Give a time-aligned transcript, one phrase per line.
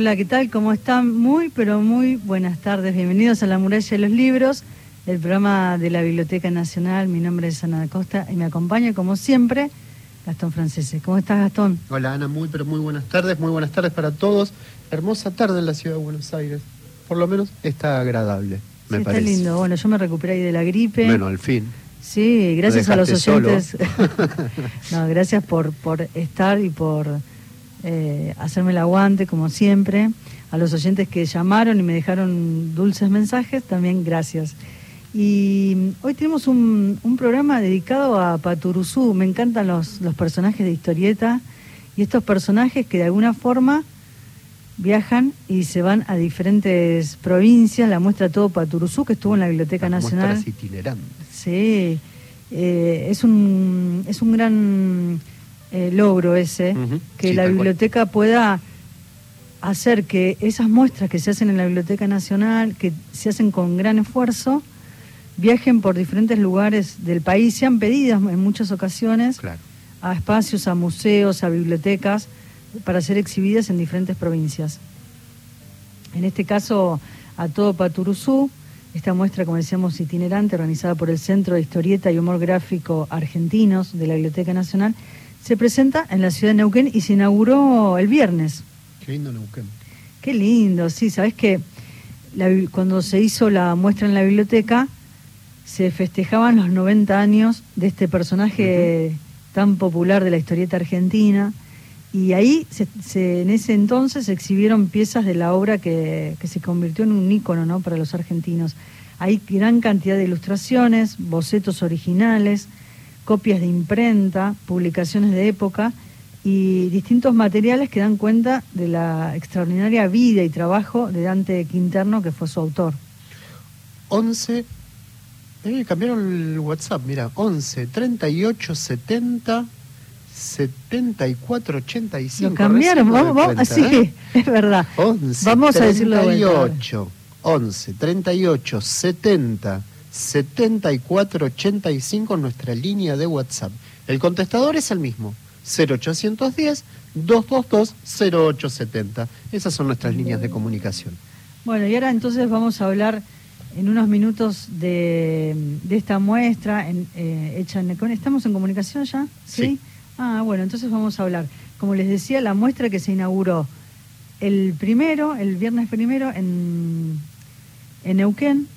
[0.00, 0.48] Hola, ¿qué tal?
[0.48, 1.14] ¿Cómo están?
[1.14, 2.94] Muy, pero muy buenas tardes.
[2.94, 4.62] Bienvenidos a La Muralla de los Libros,
[5.06, 7.06] el programa de la Biblioteca Nacional.
[7.08, 9.70] Mi nombre es Ana Costa y me acompaña, como siempre,
[10.24, 11.02] Gastón Francese.
[11.04, 11.78] ¿Cómo estás, Gastón?
[11.90, 12.28] Hola, Ana.
[12.28, 13.38] Muy, pero muy buenas tardes.
[13.38, 14.54] Muy buenas tardes para todos.
[14.90, 16.62] Hermosa tarde en la ciudad de Buenos Aires.
[17.06, 18.58] Por lo menos está agradable,
[18.88, 19.20] me Sí, parece.
[19.20, 19.58] Está lindo.
[19.58, 21.04] Bueno, yo me recuperé ahí de la gripe.
[21.04, 21.66] Bueno, al fin.
[22.00, 23.76] Sí, gracias a los oyentes.
[24.92, 27.20] no, gracias por, por estar y por
[27.84, 30.10] eh, hacerme el aguante, como siempre.
[30.50, 34.56] A los oyentes que llamaron y me dejaron dulces mensajes, también gracias.
[35.14, 39.14] Y hoy tenemos un, un programa dedicado a Paturuzú.
[39.14, 41.40] Me encantan los, los personajes de historieta
[41.96, 43.84] y estos personajes que de alguna forma
[44.76, 47.88] viajan y se van a diferentes provincias.
[47.88, 50.30] La muestra todo Paturuzú, que estuvo en la Biblioteca Las Nacional.
[50.30, 51.06] muestras itinerantes.
[51.30, 51.98] Sí,
[52.50, 55.20] eh, es, un, es un gran
[55.72, 56.74] eh, logro ese,
[57.16, 57.54] que sí, la cual.
[57.54, 58.60] biblioteca pueda
[59.60, 63.76] hacer que esas muestras que se hacen en la Biblioteca Nacional, que se hacen con
[63.76, 64.62] gran esfuerzo,
[65.36, 69.58] viajen por diferentes lugares del país, sean pedidas en muchas ocasiones Claro.
[70.02, 72.26] a espacios, a museos, a bibliotecas,
[72.84, 74.78] para ser exhibidas en diferentes provincias.
[76.14, 77.00] En este caso,
[77.36, 78.50] a todo Paturuzú,
[78.94, 83.96] esta muestra, como decíamos, itinerante, organizada por el Centro de Historieta y Humor Gráfico Argentinos
[83.96, 84.94] de la Biblioteca Nacional,
[85.42, 88.62] se presenta en la ciudad de Neuquén y se inauguró el viernes.
[89.04, 89.64] Qué lindo Neuquén.
[90.20, 91.60] Qué lindo, sí, sabes que
[92.70, 94.86] cuando se hizo la muestra en la biblioteca,
[95.64, 99.16] se festejaban los 90 años de este personaje
[99.54, 101.52] tan popular de la historieta argentina.
[102.12, 106.48] Y ahí, se, se- en ese entonces, se exhibieron piezas de la obra que, que
[106.48, 107.80] se convirtió en un ícono ¿no?
[107.80, 108.74] para los argentinos.
[109.18, 112.66] Hay gran cantidad de ilustraciones, bocetos originales,
[113.30, 115.92] copias de imprenta, publicaciones de época
[116.42, 122.22] y distintos materiales que dan cuenta de la extraordinaria vida y trabajo de Dante Quinterno,
[122.22, 122.92] que fue su autor.
[124.08, 124.64] 11.
[125.62, 127.30] Eh, cambiaron el WhatsApp, mira.
[127.36, 129.66] 11 38 70
[130.34, 132.50] 74 85.
[132.50, 134.12] Lo cambiaron, vamos, vamos, cuenta, sí, ¿eh?
[134.34, 134.88] es verdad.
[134.96, 136.62] 11 Vamos a decirlo de vuelta.
[136.64, 137.08] 38
[137.42, 143.72] 11 38 70 74 85 nuestra línea de WhatsApp.
[144.06, 145.34] El contestador es el mismo.
[145.64, 146.84] 0810
[147.14, 149.28] 222 0870.
[149.52, 151.16] Esas son nuestras líneas de comunicación.
[151.64, 153.22] Bueno, y ahora entonces vamos a hablar
[153.76, 155.54] en unos minutos de,
[155.84, 157.90] de esta muestra en, eh, hecha en.
[157.90, 159.26] ¿Estamos en comunicación ya?
[159.46, 159.78] Sí.
[160.18, 161.46] Ah, bueno, entonces vamos a hablar.
[161.78, 163.66] Como les decía, la muestra que se inauguró
[164.40, 167.20] el primero, el viernes primero, en,
[168.04, 168.68] en Neuquén,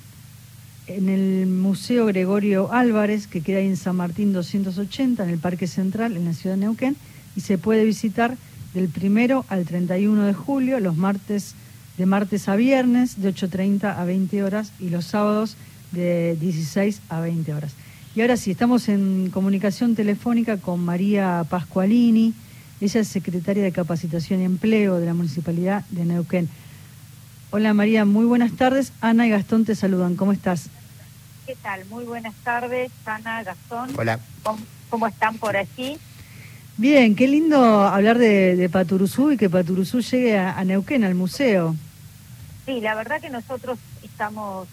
[0.86, 5.66] en el Museo Gregorio Álvarez, que queda ahí en San Martín 280, en el Parque
[5.66, 6.96] Central, en la ciudad de Neuquén,
[7.36, 8.36] y se puede visitar
[8.74, 11.54] del primero al 31 de julio, los martes
[11.96, 15.56] de martes a viernes, de 8.30 a 20 horas, y los sábados
[15.92, 17.72] de 16 a 20 horas.
[18.14, 22.34] Y ahora sí, estamos en comunicación telefónica con María Pascualini,
[22.80, 26.48] ella es secretaria de Capacitación y Empleo de la Municipalidad de Neuquén.
[27.56, 28.92] Hola María, muy buenas tardes.
[29.00, 30.16] Ana y Gastón te saludan.
[30.16, 30.70] ¿Cómo estás?
[31.46, 31.84] ¿Qué tal?
[31.84, 33.90] Muy buenas tardes, Ana, Gastón.
[33.96, 34.18] Hola.
[34.42, 34.58] ¿Cómo,
[34.90, 35.96] cómo están por allí?
[36.78, 41.14] Bien, qué lindo hablar de, de Paturuzú y que Paturuzú llegue a, a Neuquén, al
[41.14, 41.76] museo.
[42.66, 44.66] Sí, la verdad que nosotros estamos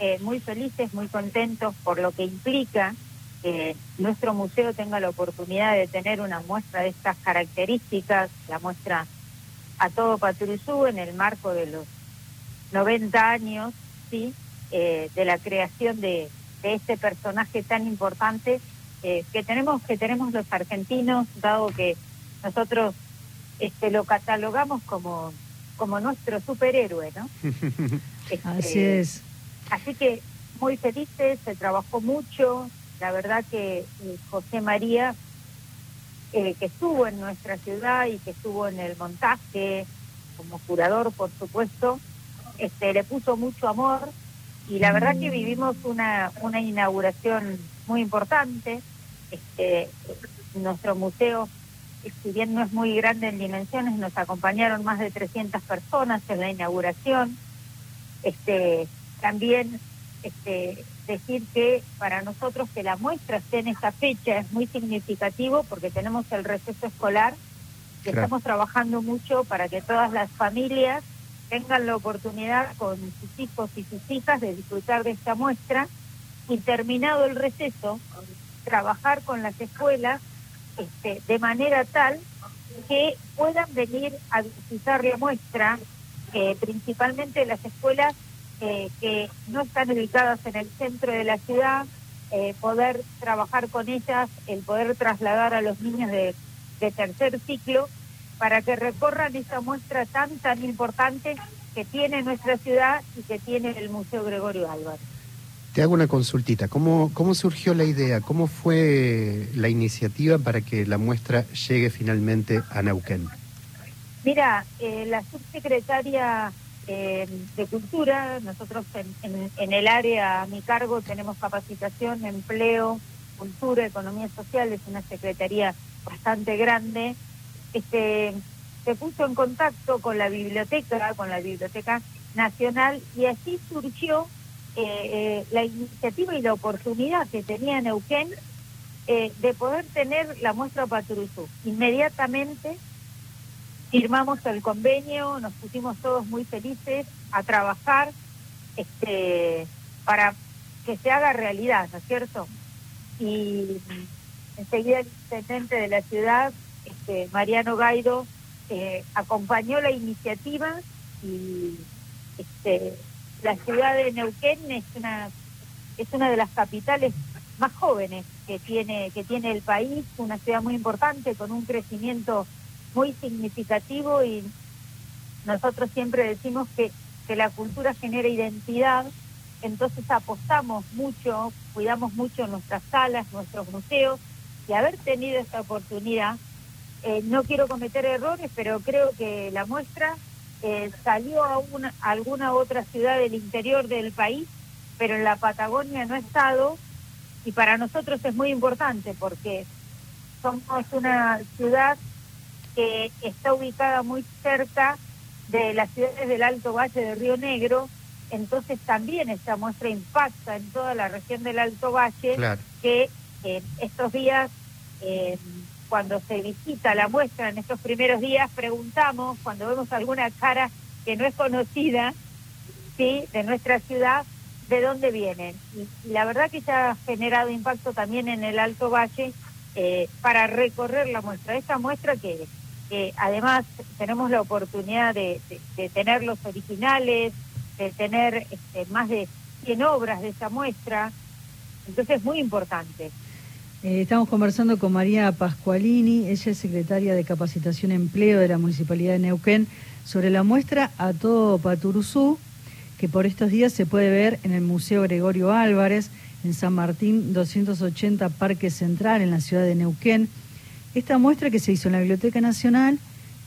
[0.00, 2.96] eh, muy felices, muy contentos por lo que implica
[3.44, 9.06] que nuestro museo tenga la oportunidad de tener una muestra de estas características, la muestra
[9.78, 11.84] a todo Paturuzú en el marco de los
[12.74, 13.72] 90 años,
[14.10, 14.34] sí,
[14.70, 16.28] eh, de la creación de,
[16.62, 18.60] de este personaje tan importante
[19.02, 21.96] eh, que tenemos que tenemos los argentinos, dado que
[22.42, 22.94] nosotros
[23.58, 25.32] este, lo catalogamos como
[25.76, 27.28] como nuestro superhéroe, ¿no?
[28.30, 29.20] Este, Así es.
[29.70, 30.22] Así que
[30.58, 35.14] muy felices, se trabajó mucho, la verdad que eh, José María,
[36.32, 39.86] eh, que estuvo en nuestra ciudad y que estuvo en el montaje,
[40.38, 42.00] como curador, por supuesto,
[42.58, 44.08] este, le puso mucho amor
[44.68, 48.80] y la verdad que vivimos una, una inauguración muy importante.
[49.30, 49.90] Este,
[50.54, 51.48] nuestro museo,
[52.22, 56.40] si bien no es muy grande en dimensiones, nos acompañaron más de 300 personas en
[56.40, 57.36] la inauguración.
[58.22, 58.86] Este,
[59.20, 59.80] también
[60.22, 65.64] este, decir que para nosotros que la muestra esté en esa fecha es muy significativo
[65.64, 67.34] porque tenemos el receso escolar
[68.00, 68.18] y Claro.
[68.22, 71.02] estamos trabajando mucho para que todas las familias
[71.48, 75.88] tengan la oportunidad con sus hijos y sus hijas de disfrutar de esta muestra.
[76.48, 77.98] Y terminado el receso,
[78.64, 80.20] trabajar con las escuelas
[80.76, 82.20] este, de manera tal
[82.88, 85.78] que puedan venir a visitar la muestra,
[86.32, 88.14] eh, principalmente las escuelas
[88.60, 91.86] eh, que no están ubicadas en el centro de la ciudad,
[92.30, 96.34] eh, poder trabajar con ellas, el poder trasladar a los niños de,
[96.80, 97.88] de tercer ciclo
[98.38, 101.36] para que recorran esa muestra tan, tan importante
[101.74, 105.00] que tiene nuestra ciudad y que tiene el Museo Gregorio Álvarez.
[105.74, 106.68] Te hago una consultita.
[106.68, 108.20] ¿Cómo, ¿Cómo surgió la idea?
[108.20, 113.28] ¿Cómo fue la iniciativa para que la muestra llegue finalmente a Neuquén?
[114.24, 116.52] Mira, eh, la subsecretaria
[116.86, 118.86] eh, de Cultura, nosotros
[119.22, 123.00] en, en, el área a mi cargo tenemos capacitación, empleo,
[123.36, 127.16] cultura, economía social, es una secretaría bastante grande.
[127.74, 128.32] Este,
[128.84, 132.00] se puso en contacto con la biblioteca, con la Biblioteca
[132.34, 134.26] Nacional, y así surgió
[134.76, 138.28] eh, eh, la iniciativa y la oportunidad que tenía Neuquén
[139.06, 141.48] eh, de poder tener la muestra Paturuzú.
[141.64, 142.76] Inmediatamente
[143.90, 148.12] firmamos el convenio, nos pusimos todos muy felices a trabajar
[148.76, 149.66] este,
[150.04, 150.34] para
[150.84, 152.48] que se haga realidad, ¿no es cierto?
[153.20, 153.78] Y
[154.56, 156.52] enseguida el intendente de la ciudad,
[157.06, 158.26] este, Mariano Gaido,
[159.14, 160.80] acompañó la iniciativa
[161.22, 161.76] y
[162.38, 162.94] este,
[163.42, 165.28] la ciudad de Neuquén es una
[165.98, 167.12] es una de las capitales
[167.58, 172.46] más jóvenes que tiene que tiene el país, una ciudad muy importante con un crecimiento
[172.94, 174.42] muy significativo y
[175.44, 176.90] nosotros siempre decimos que,
[177.26, 179.04] que la cultura genera identidad,
[179.60, 184.18] entonces apostamos mucho, cuidamos mucho nuestras salas, nuestros museos
[184.66, 186.38] y haber tenido esta oportunidad,
[187.04, 190.16] eh, no quiero cometer errores, pero creo que la muestra
[190.62, 194.48] eh, salió a, una, alguna otra ciudad del interior del país,
[194.96, 196.78] pero en la Patagonia no ha estado
[197.44, 199.66] y para nosotros es muy importante porque
[200.40, 201.98] somos una ciudad
[202.74, 204.96] que está ubicada muy cerca
[205.48, 207.90] de las ciudades del Alto Valle de Río Negro,
[208.30, 213.10] entonces también esta muestra impacta en toda la región del Alto Valle, que
[213.42, 214.50] en estos días
[215.02, 215.38] eh,
[215.88, 220.70] cuando se visita la muestra en estos primeros días, preguntamos, cuando vemos alguna cara
[221.04, 222.14] que no es conocida,
[222.96, 223.24] ¿sí?
[223.32, 224.24] de nuestra ciudad,
[224.68, 225.54] de dónde vienen.
[225.76, 229.32] Y, la verdad que ya ha generado impacto también en el Alto Valle
[229.74, 231.56] eh, para recorrer la muestra.
[231.56, 232.46] Esta muestra que,
[233.16, 233.64] además
[233.98, 235.40] tenemos la oportunidad de,
[235.92, 237.32] tener los originales,
[237.76, 239.26] de tener este, más de
[239.64, 241.10] 100 obras de esa muestra,
[241.88, 243.10] entonces es muy importante.
[243.84, 249.12] Eh, estamos conversando con María Pascualini, ella es secretaria de Capacitación Empleo de la Municipalidad
[249.12, 249.66] de Neuquén,
[250.06, 252.38] sobre la muestra A Todo Paturuzú,
[252.96, 256.08] que por estos días se puede ver en el Museo Gregorio Álvarez,
[256.44, 260.30] en San Martín 280 Parque Central, en la ciudad de Neuquén.
[260.94, 262.98] Esta muestra que se hizo en la Biblioteca Nacional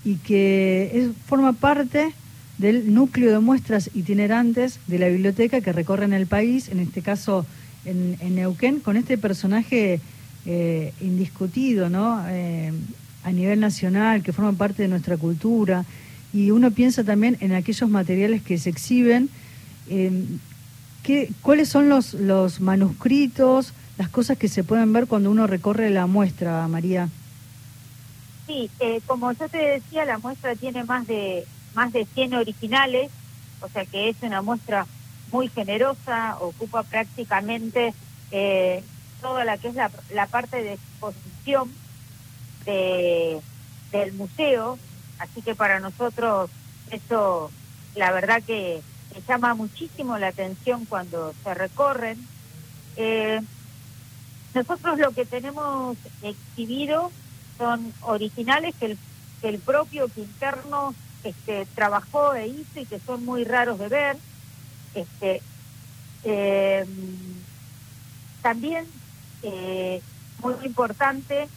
[0.06, 2.13] y que forma parte
[2.60, 7.44] del núcleo de muestras itinerantes de la biblioteca que recorren el país, en este caso
[7.86, 10.00] en Neuquén, con este personaje
[10.47, 12.23] eh, indiscutido, ¿no?
[12.27, 12.71] Eh,
[13.23, 15.85] a nivel nacional, que forman parte de nuestra cultura.
[16.33, 19.29] Y uno piensa también en aquellos materiales que se exhiben,
[21.03, 25.89] ¿qué, ¿cuáles son los, los manuscritos, las cosas que se pueden ver cuando uno recorre
[25.89, 27.09] la muestra, María?
[28.45, 33.11] Sí, eh, como yo te decía, la muestra tiene más de, más de 100 originales,
[33.61, 34.85] o sea que es una muestra
[35.31, 37.94] muy generosa, ocupa prácticamente
[38.31, 38.83] eh,
[39.21, 41.71] toda la que es la, la parte de exposición
[42.66, 43.40] de,
[43.92, 44.78] del museo,
[45.19, 46.50] así que para nosotros
[46.92, 47.52] eso
[47.95, 48.81] la verdad que,
[49.28, 52.19] llama muchísimo la atención cuando se recorren.
[52.97, 53.42] Eh,
[54.54, 57.12] nosotros lo que tenemos exhibido
[57.57, 58.97] son originales que el,
[59.42, 60.94] que el propio Quinterno
[61.24, 64.18] este, trabajó e hizo y que son muy raros de ver.
[64.94, 65.42] Este,
[66.24, 66.86] eh,
[68.44, 68.86] también
[69.44, 70.01] eh,
[70.41, 71.47] muy importante.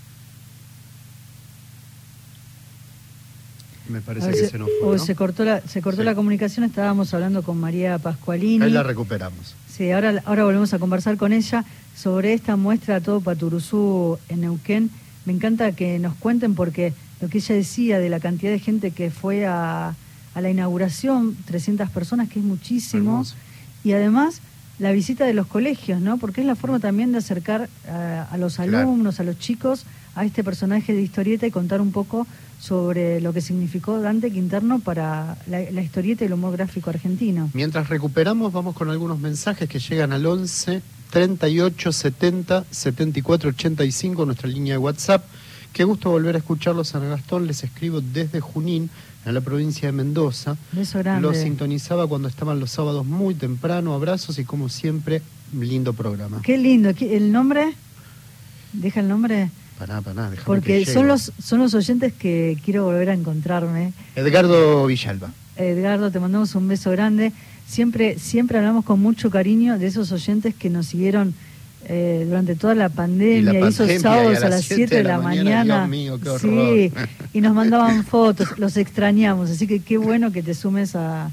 [3.88, 4.98] Me parece que se, nos fue.
[4.98, 8.64] Se cortó, la, se cortó la comunicación, estábamos hablando con María Pascualini.
[8.64, 9.56] Ahí la recuperamos.
[9.68, 11.64] Sí, ahora, ahora volvemos a conversar con ella
[11.96, 14.90] sobre esta muestra todo Paturuzú en Neuquén.
[15.24, 18.92] Me encanta que nos cuenten porque lo que ella decía de la cantidad de gente
[18.92, 19.94] que fue a,
[20.34, 23.24] a la inauguración, 300 personas, que es muchísimo.
[23.82, 24.40] Y además
[24.80, 26.18] la visita de los colegios, ¿no?
[26.18, 29.84] Porque es la forma también de acercar eh, a los alumnos, a los chicos,
[30.14, 32.26] a este personaje de historieta y contar un poco
[32.58, 37.50] sobre lo que significó Dante Quinterno para la, historieta y el humor gráfico argentino.
[37.54, 44.48] Mientras recuperamos, vamos con algunos mensajes que llegan al 11 38 70 74 85, nuestra
[44.48, 45.24] línea de WhatsApp,
[45.72, 47.46] Qué gusto volver a escucharlos, San Gastón.
[47.46, 48.90] Les escribo desde Junín,
[49.24, 50.56] en la provincia de Mendoza.
[50.72, 51.22] Beso grande.
[51.22, 53.94] Los sintonizaba cuando estaban los sábados muy temprano.
[53.94, 55.22] Abrazos y como siempre,
[55.58, 56.40] lindo programa.
[56.42, 56.94] Qué lindo.
[56.94, 57.74] ¿Qué- ¿El nombre?
[58.72, 59.50] Deja el nombre.
[59.78, 63.92] Pará, pará, déjame Porque que son los, son los oyentes que quiero volver a encontrarme.
[64.14, 65.30] Edgardo Villalba.
[65.56, 67.32] Edgardo, te mandamos un beso grande.
[67.66, 71.34] Siempre, siempre hablamos con mucho cariño de esos oyentes que nos siguieron
[71.86, 75.04] eh, durante toda la pandemia, Y la pandemia, sábados a a las las 7 de
[75.04, 75.86] la mañana.
[75.86, 76.92] Dios mío, qué sí,
[77.32, 81.30] y nos mandaban fotos, los extrañamos, así que qué bueno que te sumes a,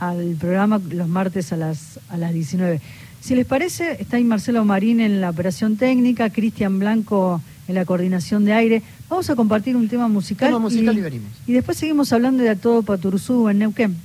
[0.00, 2.80] al programa los martes a las, a las 19.
[3.20, 7.84] Si les parece, está ahí Marcelo Marín en la operación técnica, Cristian Blanco en la
[7.84, 8.82] coordinación de aire.
[9.08, 10.48] Vamos a compartir un tema musical.
[10.50, 11.30] Tema musical y venimos.
[11.46, 13.96] y después seguimos hablando de A Todo Paturuzú en Neuquén.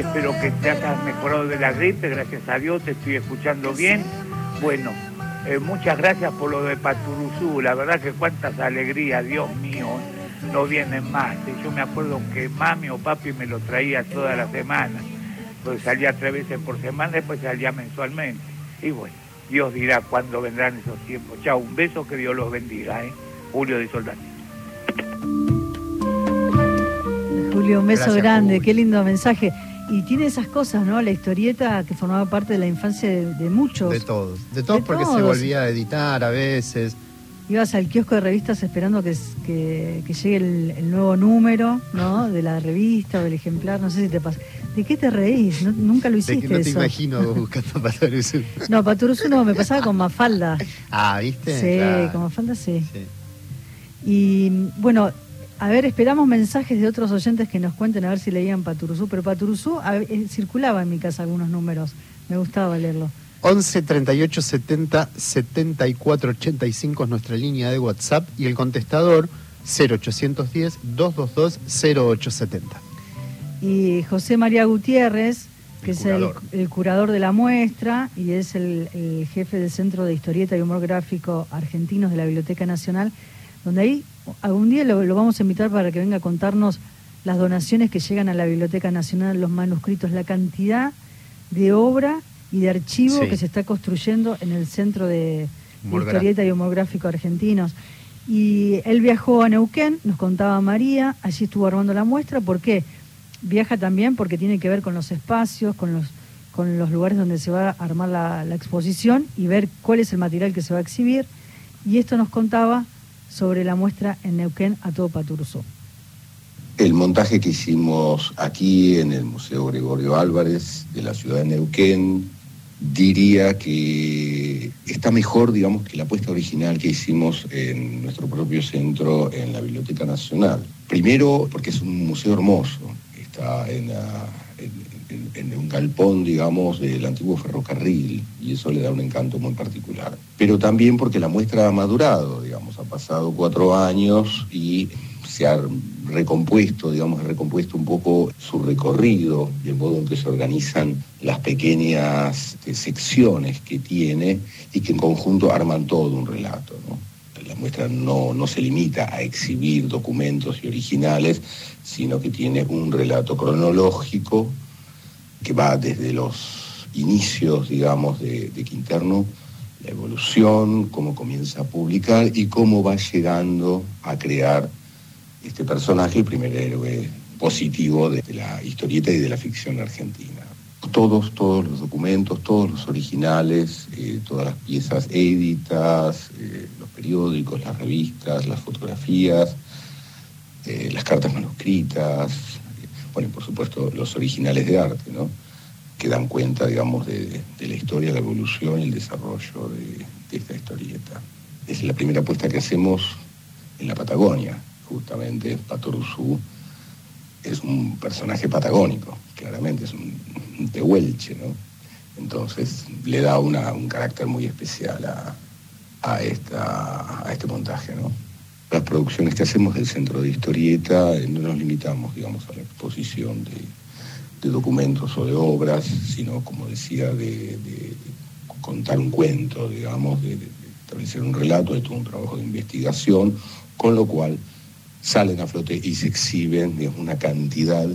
[0.00, 2.08] Espero que te hayas mejorado de la gripe.
[2.08, 4.02] Gracias a Dios te estoy escuchando bien.
[4.62, 4.92] Bueno,
[5.46, 7.60] eh, muchas gracias por lo de Paturuzú.
[7.60, 9.86] La verdad que cuántas alegrías, Dios mío,
[10.54, 11.36] no vienen más.
[11.62, 15.00] Yo me acuerdo que mami o papi me lo traía toda la semana.
[15.64, 18.42] Pues salía tres veces por semana, después salía mensualmente.
[18.80, 19.14] Y bueno,
[19.50, 21.38] Dios dirá cuándo vendrán esos tiempos.
[21.44, 23.04] Chao, un beso, que Dios los bendiga.
[23.04, 23.12] ¿eh?
[23.52, 24.18] Julio de Soldati.
[27.52, 28.62] Julio, un beso Gracias, grande, Julio.
[28.64, 29.52] qué lindo mensaje.
[29.90, 31.02] Y tiene esas cosas, ¿no?
[31.02, 33.90] La historieta que formaba parte de la infancia de, de muchos.
[33.90, 34.38] De todos.
[34.54, 36.96] De todos De porque se volvía a editar a veces.
[37.48, 42.28] Ibas al kiosco de revistas esperando que, que, que llegue el, el nuevo número, ¿no?
[42.30, 44.38] De la revista o del ejemplar, no sé si te pasa.
[44.76, 45.62] ¿De qué te reís?
[45.62, 46.78] No- nunca lo De hiciste que no te eso.
[46.78, 48.42] imagino buscando Paturuzú.
[48.68, 50.56] No, Paturuzú no, me pasaba con Mafalda.
[50.92, 51.58] Ah, ¿viste?
[51.60, 52.12] Sí, Claro.
[52.12, 52.84] con Mafalda sí.
[52.92, 53.00] Sí.
[54.06, 55.10] Y bueno,
[55.60, 59.06] a ver, esperamos mensajes de otros oyentes que nos cuenten a ver si leían Paturuzú,
[59.08, 61.92] pero Paturuzú a- eh, circulaba en mi casa algunos números,
[62.28, 63.10] me gustaba leerlo.
[63.42, 69.28] 11 38 70 74 85 es nuestra línea de WhatsApp y el contestador
[69.64, 72.80] 0810 222 0870.
[73.62, 75.46] Y José María Gutiérrez,
[75.82, 76.42] que El es el, curador.
[76.52, 80.60] el curador de la muestra y es el, el jefe del Centro de Historieta y
[80.62, 83.12] Humor Gráfico Argentinos de la Biblioteca Nacional,
[83.64, 84.04] donde ahí
[84.42, 86.78] algún día lo, lo vamos a invitar para que venga a contarnos
[87.24, 90.92] las donaciones que llegan a la Biblioteca Nacional, los manuscritos, la cantidad
[91.50, 92.20] de obra
[92.52, 93.28] y de archivo Sí.
[93.28, 95.48] que se está construyendo en el Centro de,
[95.82, 97.72] de Historieta y Humor Gráfico Argentinos.
[98.28, 102.40] Y él viajó a Neuquén, nos contaba María, allí estuvo armando la muestra.
[102.40, 102.84] ¿Por qué?
[103.42, 106.06] Viaja también porque tiene que ver con los espacios, con los
[106.52, 110.12] con los lugares donde se va a armar la, la exposición y ver cuál es
[110.12, 111.24] el material que se va a exhibir.
[111.86, 112.84] Y esto nos contaba
[113.30, 115.62] sobre la muestra en Neuquén a todo Paturuzú.
[116.78, 122.30] El montaje que hicimos aquí en el Museo Gregorio Álvarez de la ciudad de Neuquén,
[122.80, 129.30] diría que está mejor, digamos, que la apuesta original que hicimos en nuestro propio centro
[129.32, 130.64] en la Biblioteca Nacional.
[130.88, 132.78] Primero, porque es un museo hermoso,
[133.20, 134.89] está en, la- en-
[135.34, 140.16] en- un galpón, digamos, del antiguo ferrocarril, y eso le da un encanto muy particular.
[140.38, 144.88] Pero también porque la muestra ha madurado, digamos, ha pasado cuatro años y
[145.28, 145.60] se ha
[146.08, 151.38] recompuesto, digamos, recompuesto un poco su recorrido y el modo en que se organizan las
[151.38, 154.40] pequeñas eh, secciones que tiene
[154.72, 156.74] y que en conjunto arman todo un relato.
[157.46, 161.40] La muestra no, no se limita a exhibir documentos y originales,
[161.82, 164.46] sino que tiene un relato cronológico
[165.42, 169.24] que va desde los inicios, digamos, de, de Quinterno,
[169.84, 174.68] la evolución, cómo comienza a publicar y cómo va llegando a crear
[175.44, 180.42] este personaje, el primer héroe positivo de la historieta y de la ficción argentina.
[180.92, 187.60] Todos, todos los documentos, todos los originales, eh, todas las piezas éditas, eh, los periódicos,
[187.60, 189.56] las revistas, las fotografías,
[190.66, 192.49] eh, las cartas manuscritas,
[193.12, 195.30] bueno, por supuesto los originales de arte, ¿no?
[195.98, 201.20] que dan cuenta, digamos, de, la historia, la evolución y el desarrollo de, esta historieta.
[201.66, 203.02] Es la primera apuesta que hacemos
[203.78, 205.58] en la Patagonia, justamente.
[205.58, 206.40] Patoruzú
[207.44, 210.18] es un personaje patagónico, claramente, es un,
[210.58, 211.54] un tehuelche, ¿no?
[212.16, 215.34] Entonces le da un carácter muy especial a,
[216.02, 218.10] a, esta, a este montaje, ¿no?
[218.70, 222.62] Las producciones que hacemos del Centro de Historieta eh, no nos limitamos, digamos, a la
[222.62, 227.58] exposición de, documentos o de obras, sino, como decía, de,
[228.60, 230.48] contar un cuento, digamos, de, de
[230.82, 233.36] establecer un relato, de todo un trabajo de investigación,
[233.76, 234.38] con lo cual
[235.02, 237.88] salen a flote y se exhiben una cantidad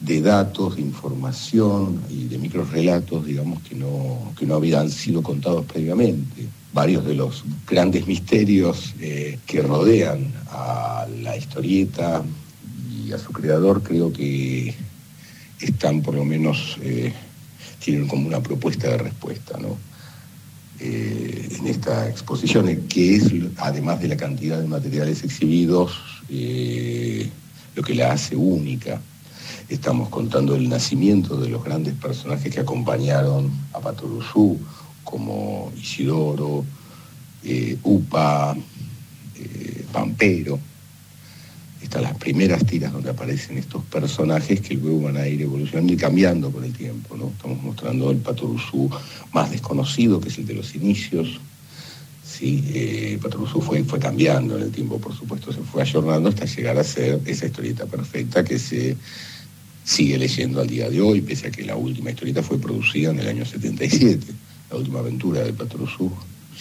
[0.00, 5.66] de datos, de información y de microrelatos, digamos, que no, que no habían sido contados
[5.66, 6.46] previamente.
[6.72, 12.22] Varios de los grandes misterios eh, que rodean a la historieta
[13.04, 14.74] y a su creador creo que
[15.60, 17.12] están por lo menos, eh,
[17.80, 19.76] tienen como una propuesta de respuesta, ¿no?
[20.78, 23.24] Eh, en esta exposición, que es,
[23.56, 25.92] además de la cantidad de materiales exhibidos,
[27.74, 29.00] lo que la hace única.
[29.68, 34.58] Estamos contando el nacimiento de los grandes personajes que acompañaron a Patoruzú,
[35.04, 36.64] como Isidoro,
[37.44, 38.56] eh, Upa,
[39.36, 40.58] eh, Pampero.
[41.82, 45.96] Están las primeras tiras donde aparecen estos personajes que luego van a ir evolucionando y
[45.96, 47.16] cambiando con el tiempo.
[47.16, 47.28] ¿no?
[47.28, 48.90] Estamos mostrando el Patoruzú
[49.32, 51.40] más desconocido, que es el de los inicios.
[52.24, 53.18] Sí, eh,
[53.60, 57.20] fue, fue cambiando en el tiempo, por supuesto, se fue ayornando hasta llegar a ser
[57.26, 58.96] esa historieta perfecta que se
[59.84, 63.18] sigue leyendo al día de hoy, pese a que la última historieta fue producida en
[63.18, 64.26] el año 77.
[64.70, 66.10] La última aventura de Patoruzú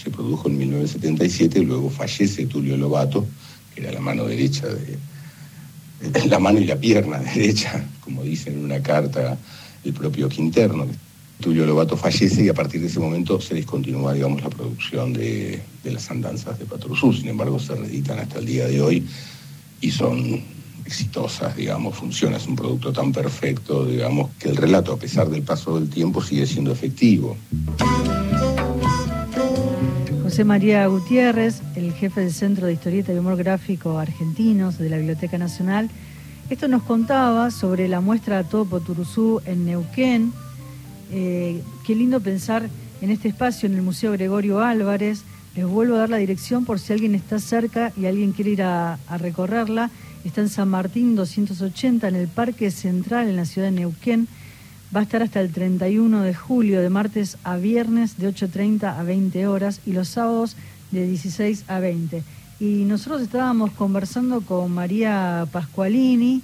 [0.01, 3.25] se produjo en 1977, luego fallece Tulio Lobato,
[3.73, 8.63] que era la mano derecha de, la mano y la pierna derecha, como dice en
[8.63, 9.37] una carta
[9.83, 10.87] el propio Quinterno.
[11.39, 15.61] Tulio Lobato fallece y a partir de ese momento se discontinúa, digamos, la producción de,
[15.83, 17.13] de las andanzas de Patrusú.
[17.13, 19.07] Sin embargo, se reeditan hasta el día de hoy
[19.79, 20.41] y son
[20.89, 25.43] exitosas, digamos, funciona, es un producto tan perfecto, digamos, que el relato, a pesar del
[25.43, 27.37] paso del tiempo, sigue siendo efectivo.
[30.23, 34.97] José María Gutiérrez, el jefe del Centro de Historieta y Humor Gráfico Argentinos de la
[34.97, 35.91] Biblioteca Nacional,
[36.49, 40.33] esto nos contaba sobre la muestra Todo Poturuzú en Neuquén.
[41.11, 42.67] Eh, qué lindo pensar
[43.01, 45.21] en este espacio en el Museo Gregorio Álvarez.
[45.55, 48.63] Les vuelvo a dar la dirección por si alguien está cerca y alguien quiere ir
[48.63, 49.91] a recorrerla.
[50.25, 54.27] Está en San Martín 280, en el Parque Central, en la ciudad de Neuquén.
[54.93, 59.03] Va a estar hasta el 31 de julio, de martes a viernes, de 8.30 a
[59.03, 60.57] 20 horas, y los sábados
[60.91, 62.23] de 16 a 20.
[62.59, 66.41] Y nosotros estábamos conversando con María Pascualini,